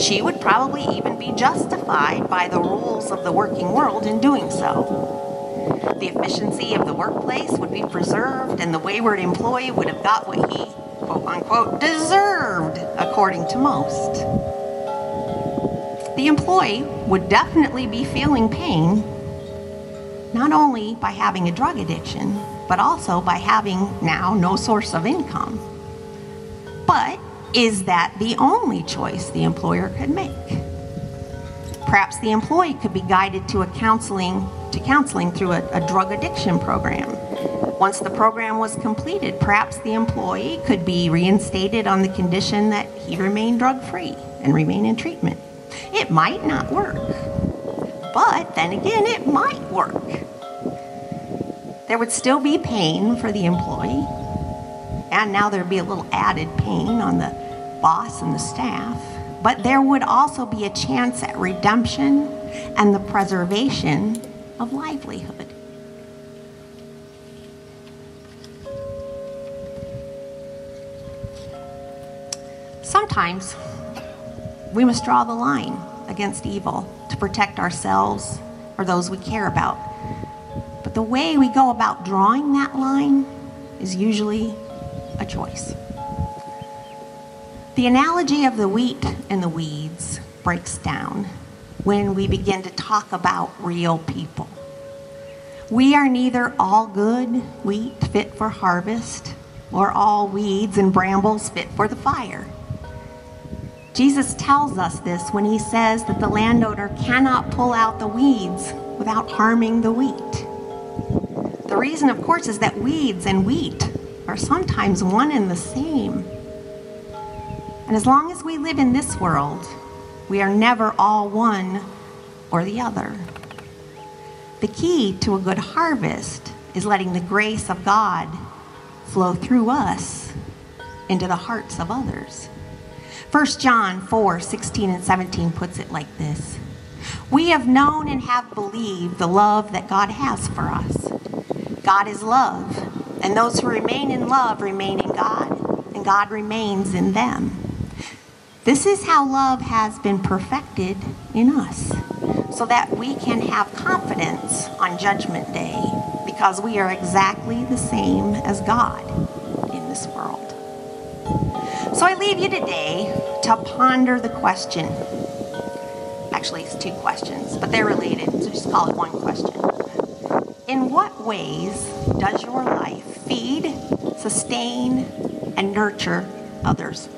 She 0.00 0.22
would 0.22 0.40
probably 0.40 0.84
even 0.96 1.18
be 1.18 1.32
justified 1.32 2.28
by 2.28 2.48
the 2.48 2.60
rules 2.60 3.10
of 3.10 3.24
the 3.24 3.32
working 3.32 3.72
world 3.72 4.06
in 4.06 4.20
doing 4.20 4.50
so. 4.50 5.96
The 5.98 6.08
efficiency 6.08 6.74
of 6.74 6.86
the 6.86 6.94
workplace 6.94 7.50
would 7.52 7.72
be 7.72 7.82
preserved, 7.82 8.60
and 8.60 8.72
the 8.72 8.78
wayward 8.78 9.18
employee 9.18 9.70
would 9.72 9.88
have 9.88 10.02
got 10.02 10.28
what 10.28 10.52
he, 10.52 10.64
quote 11.04 11.26
unquote, 11.26 11.80
deserved, 11.80 12.78
according 12.96 13.48
to 13.48 13.58
most. 13.58 14.14
The 16.16 16.26
employee 16.26 16.82
would 17.06 17.28
definitely 17.28 17.86
be 17.86 18.04
feeling 18.04 18.48
pain, 18.48 19.02
not 20.32 20.52
only 20.52 20.94
by 20.96 21.10
having 21.10 21.48
a 21.48 21.52
drug 21.52 21.78
addiction, 21.78 22.38
but 22.68 22.78
also 22.78 23.20
by 23.20 23.36
having 23.36 23.88
now 24.02 24.34
no 24.34 24.54
source 24.56 24.94
of 24.94 25.06
income. 25.06 25.77
But 26.88 27.20
is 27.52 27.84
that 27.84 28.14
the 28.18 28.34
only 28.38 28.82
choice 28.82 29.28
the 29.28 29.44
employer 29.44 29.90
could 29.90 30.08
make? 30.08 30.32
Perhaps 31.86 32.18
the 32.20 32.30
employee 32.30 32.74
could 32.74 32.94
be 32.94 33.02
guided 33.02 33.46
to 33.50 33.60
a 33.60 33.66
counseling 33.66 34.48
to 34.72 34.80
counseling 34.80 35.30
through 35.30 35.52
a, 35.52 35.68
a 35.68 35.86
drug 35.86 36.12
addiction 36.12 36.58
program. 36.58 37.10
Once 37.78 37.98
the 37.98 38.10
program 38.10 38.56
was 38.56 38.74
completed, 38.76 39.38
perhaps 39.38 39.78
the 39.80 39.92
employee 39.92 40.60
could 40.64 40.86
be 40.86 41.10
reinstated 41.10 41.86
on 41.86 42.00
the 42.00 42.08
condition 42.08 42.70
that 42.70 42.86
he 42.98 43.16
remain 43.16 43.58
drug 43.58 43.82
free 43.82 44.16
and 44.40 44.54
remain 44.54 44.86
in 44.86 44.96
treatment. 44.96 45.38
It 45.92 46.10
might 46.10 46.44
not 46.46 46.72
work, 46.72 46.96
but 48.14 48.54
then 48.54 48.72
again, 48.72 49.04
it 49.06 49.26
might 49.26 49.60
work. 49.70 49.94
There 51.86 51.98
would 51.98 52.12
still 52.12 52.40
be 52.40 52.56
pain 52.58 53.16
for 53.16 53.30
the 53.30 53.44
employee, 53.44 54.06
and 55.10 55.32
now 55.32 55.48
there'd 55.48 55.70
be 55.70 55.78
a 55.78 55.84
little 55.84 56.06
added 56.12 56.48
pain 56.58 57.00
on 57.00 57.18
the 57.18 57.28
boss 57.80 58.22
and 58.22 58.34
the 58.34 58.38
staff, 58.38 59.00
but 59.42 59.62
there 59.62 59.80
would 59.80 60.02
also 60.02 60.44
be 60.44 60.64
a 60.64 60.70
chance 60.70 61.22
at 61.22 61.36
redemption 61.36 62.26
and 62.76 62.94
the 62.94 63.00
preservation 63.00 64.20
of 64.58 64.72
livelihood. 64.72 65.46
Sometimes 72.82 73.54
we 74.72 74.84
must 74.84 75.04
draw 75.04 75.24
the 75.24 75.34
line 75.34 75.78
against 76.08 76.46
evil 76.46 76.88
to 77.10 77.16
protect 77.16 77.58
ourselves 77.58 78.38
or 78.78 78.84
those 78.84 79.10
we 79.10 79.18
care 79.18 79.46
about. 79.46 79.78
But 80.82 80.94
the 80.94 81.02
way 81.02 81.36
we 81.36 81.48
go 81.48 81.70
about 81.70 82.04
drawing 82.04 82.52
that 82.54 82.76
line 82.76 83.26
is 83.80 83.94
usually 83.94 84.54
a 85.18 85.26
choice. 85.26 85.74
The 87.74 87.86
analogy 87.86 88.44
of 88.44 88.56
the 88.56 88.68
wheat 88.68 89.04
and 89.30 89.42
the 89.42 89.48
weeds 89.48 90.20
breaks 90.42 90.78
down 90.78 91.26
when 91.84 92.14
we 92.14 92.26
begin 92.26 92.62
to 92.62 92.70
talk 92.70 93.12
about 93.12 93.52
real 93.60 93.98
people. 93.98 94.48
We 95.70 95.94
are 95.94 96.08
neither 96.08 96.54
all 96.58 96.86
good 96.86 97.28
wheat 97.64 97.94
fit 98.08 98.34
for 98.34 98.48
harvest 98.48 99.34
or 99.70 99.90
all 99.90 100.26
weeds 100.26 100.78
and 100.78 100.92
brambles 100.92 101.50
fit 101.50 101.70
for 101.72 101.86
the 101.86 101.96
fire. 101.96 102.46
Jesus 103.94 104.34
tells 104.34 104.78
us 104.78 105.00
this 105.00 105.28
when 105.30 105.44
he 105.44 105.58
says 105.58 106.04
that 106.04 106.20
the 106.20 106.28
landowner 106.28 106.88
cannot 107.00 107.50
pull 107.50 107.72
out 107.72 107.98
the 107.98 108.06
weeds 108.06 108.72
without 108.98 109.30
harming 109.30 109.82
the 109.82 109.92
wheat. 109.92 110.46
The 111.68 111.76
reason, 111.76 112.08
of 112.08 112.22
course, 112.22 112.48
is 112.48 112.60
that 112.60 112.78
weeds 112.78 113.26
and 113.26 113.44
wheat 113.44 113.90
are 114.28 114.36
sometimes 114.36 115.02
one 115.02 115.32
and 115.32 115.50
the 115.50 115.56
same. 115.56 116.24
And 117.86 117.96
as 117.96 118.06
long 118.06 118.30
as 118.30 118.44
we 118.44 118.58
live 118.58 118.78
in 118.78 118.92
this 118.92 119.18
world, 119.18 119.66
we 120.28 120.42
are 120.42 120.54
never 120.54 120.94
all 120.98 121.30
one 121.30 121.80
or 122.50 122.62
the 122.62 122.80
other. 122.80 123.16
The 124.60 124.68
key 124.68 125.16
to 125.20 125.34
a 125.34 125.40
good 125.40 125.58
harvest 125.58 126.52
is 126.74 126.84
letting 126.84 127.14
the 127.14 127.20
grace 127.20 127.70
of 127.70 127.84
God 127.86 128.28
flow 129.06 129.32
through 129.32 129.70
us 129.70 130.30
into 131.08 131.26
the 131.26 131.36
hearts 131.36 131.80
of 131.80 131.90
others. 131.90 132.48
1 133.30 133.46
John 133.58 134.00
4 134.06 134.40
16 134.40 134.90
and 134.90 135.04
17 135.04 135.52
puts 135.52 135.78
it 135.78 135.90
like 135.90 136.18
this 136.18 136.58
We 137.30 137.48
have 137.48 137.66
known 137.66 138.08
and 138.08 138.20
have 138.22 138.54
believed 138.54 139.18
the 139.18 139.26
love 139.26 139.72
that 139.72 139.88
God 139.88 140.10
has 140.10 140.48
for 140.48 140.68
us. 140.68 141.08
God 141.82 142.08
is 142.08 142.22
love, 142.22 142.87
and 143.22 143.36
those 143.36 143.60
who 143.60 143.68
remain 143.68 144.10
in 144.10 144.28
love 144.28 144.60
remain 144.62 145.00
in 145.00 145.10
God, 145.10 145.94
and 145.94 146.04
God 146.04 146.30
remains 146.30 146.94
in 146.94 147.12
them. 147.12 147.56
This 148.64 148.84
is 148.84 149.06
how 149.06 149.26
love 149.26 149.62
has 149.62 149.98
been 150.00 150.18
perfected 150.18 150.96
in 151.34 151.50
us, 151.50 151.88
so 152.56 152.66
that 152.66 152.90
we 152.96 153.14
can 153.14 153.40
have 153.40 153.72
confidence 153.74 154.68
on 154.80 154.98
Judgment 154.98 155.52
Day 155.52 155.82
because 156.26 156.60
we 156.60 156.78
are 156.78 156.90
exactly 156.90 157.64
the 157.64 157.76
same 157.76 158.34
as 158.34 158.60
God 158.60 159.02
in 159.72 159.88
this 159.88 160.06
world. 160.08 160.54
So 161.96 162.06
I 162.06 162.14
leave 162.18 162.38
you 162.38 162.48
today 162.48 163.12
to 163.44 163.56
ponder 163.56 164.20
the 164.20 164.28
question. 164.28 164.86
Actually, 166.32 166.62
it's 166.62 166.76
two 166.76 166.92
questions, 166.92 167.56
but 167.56 167.72
they're 167.72 167.86
related, 167.86 168.30
so 168.30 168.50
just 168.50 168.70
call 168.70 168.90
it 168.90 168.96
one 168.96 169.10
question. 169.10 169.54
In 170.68 170.90
what 170.90 171.24
ways 171.24 171.86
does 172.20 172.42
your 172.44 172.62
life 172.62 173.07
feed, 173.28 173.74
sustain, 174.18 175.04
and 175.56 175.72
nurture 175.72 176.28
others? 176.64 177.08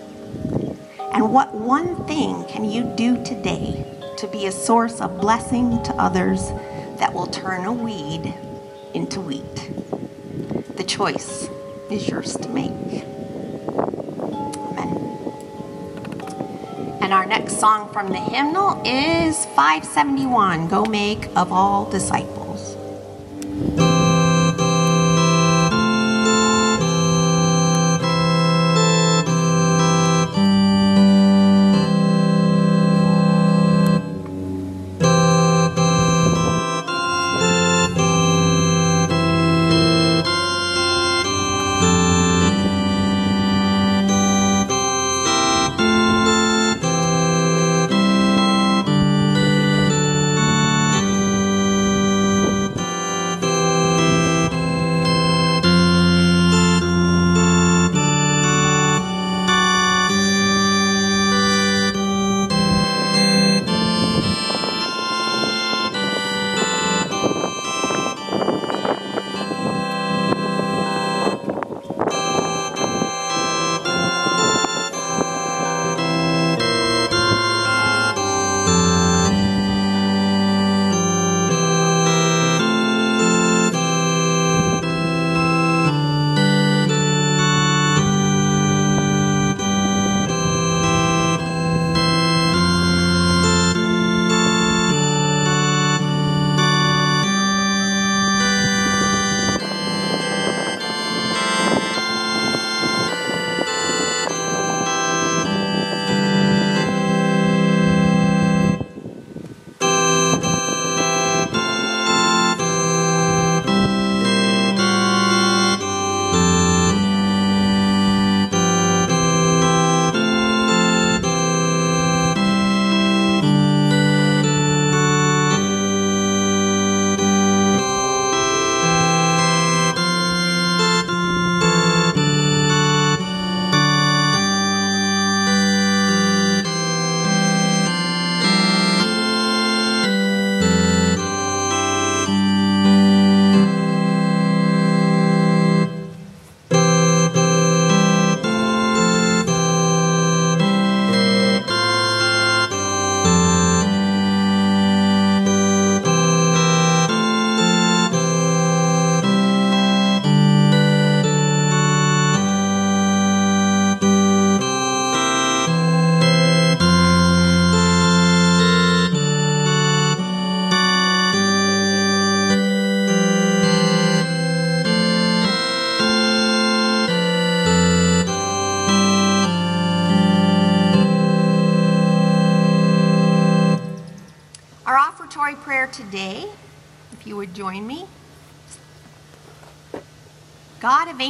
And 1.13 1.33
what 1.33 1.55
one 1.55 2.05
thing 2.07 2.45
can 2.47 2.65
you 2.65 2.85
do 2.97 3.23
today 3.25 3.87
to 4.19 4.27
be 4.27 4.47
a 4.47 4.53
source 4.53 5.01
of 5.01 5.21
blessing 5.21 5.83
to 5.85 5.95
others 5.95 6.51
that 6.99 7.13
will 7.15 7.27
turn 7.27 7.65
a 7.65 7.73
weed 7.73 8.35
into 8.93 9.21
wheat? 9.21 9.71
The 10.77 10.85
choice 10.85 11.49
is 11.91 12.09
yours 12.09 12.37
to 12.37 12.49
make. 12.49 13.05
And 17.11 17.17
our 17.17 17.27
next 17.27 17.59
song 17.59 17.93
from 17.93 18.09
the 18.09 18.21
hymnal 18.21 18.81
is 18.85 19.45
571 19.47 20.69
Go 20.69 20.85
Make 20.85 21.27
of 21.35 21.51
All 21.51 21.91
Disciples. 21.91 22.77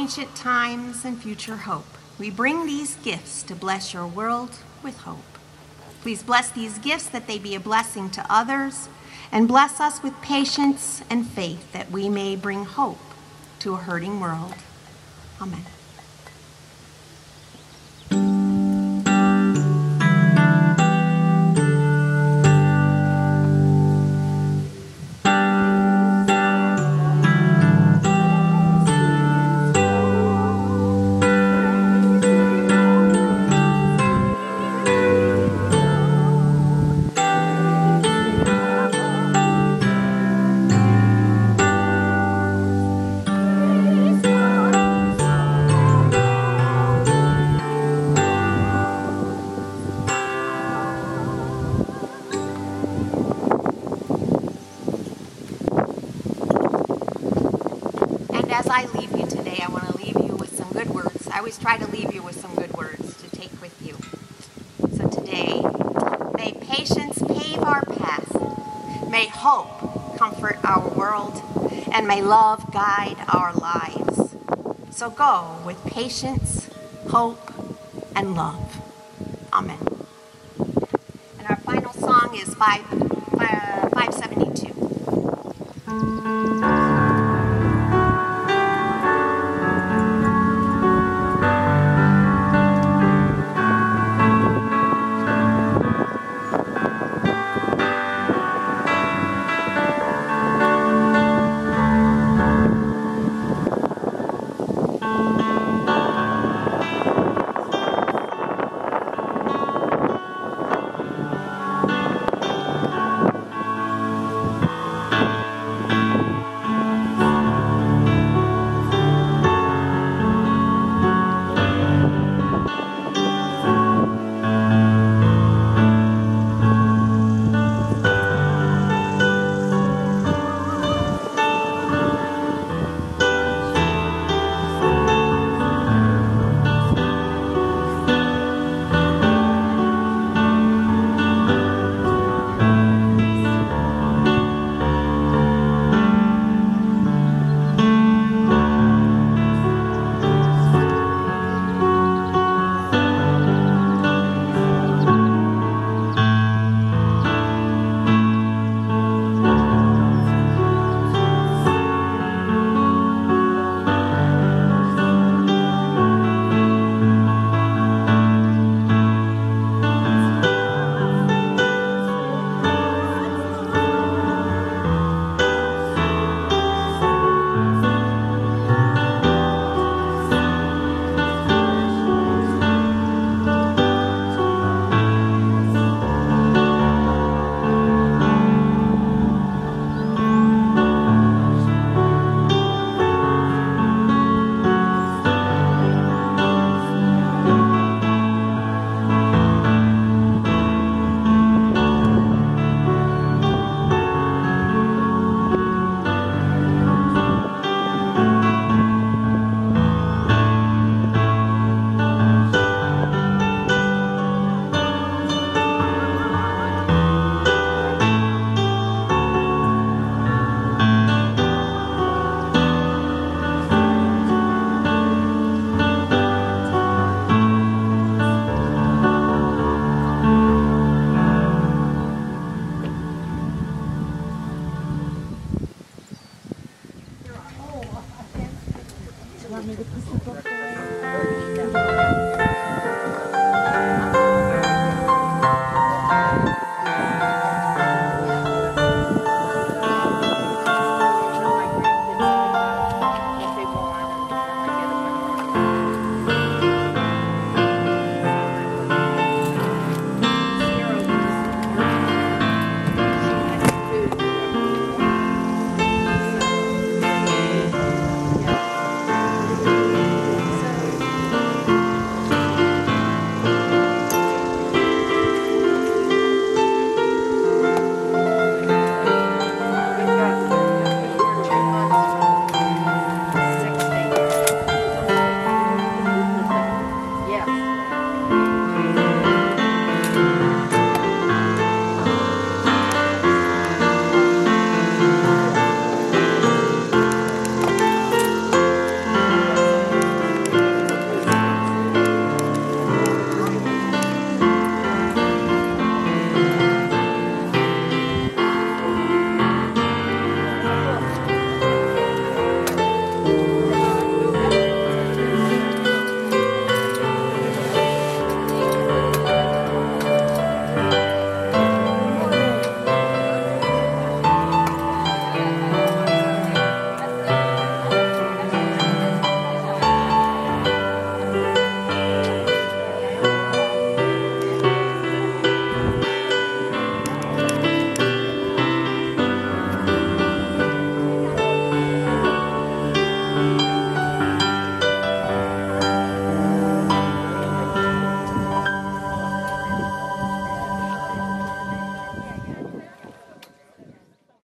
Ancient 0.01 0.35
times 0.35 1.05
and 1.05 1.21
future 1.21 1.57
hope, 1.57 1.85
we 2.17 2.31
bring 2.31 2.65
these 2.65 2.95
gifts 3.03 3.43
to 3.43 3.53
bless 3.53 3.93
your 3.93 4.07
world 4.07 4.49
with 4.81 4.97
hope. 5.01 5.37
Please 6.01 6.23
bless 6.23 6.49
these 6.49 6.79
gifts 6.79 7.07
that 7.09 7.27
they 7.27 7.37
be 7.37 7.53
a 7.53 7.59
blessing 7.59 8.09
to 8.09 8.25
others, 8.27 8.89
and 9.31 9.47
bless 9.47 9.79
us 9.79 10.01
with 10.01 10.19
patience 10.19 11.03
and 11.07 11.27
faith 11.27 11.71
that 11.71 11.91
we 11.91 12.09
may 12.09 12.35
bring 12.35 12.65
hope 12.65 12.97
to 13.59 13.75
a 13.75 13.77
hurting 13.77 14.19
world. 14.19 14.55
Amen. 15.39 15.65
Go 75.21 75.55
with 75.63 75.77
patience, 75.85 76.67
hope, 77.07 77.53
and 78.15 78.33
love. 78.33 78.80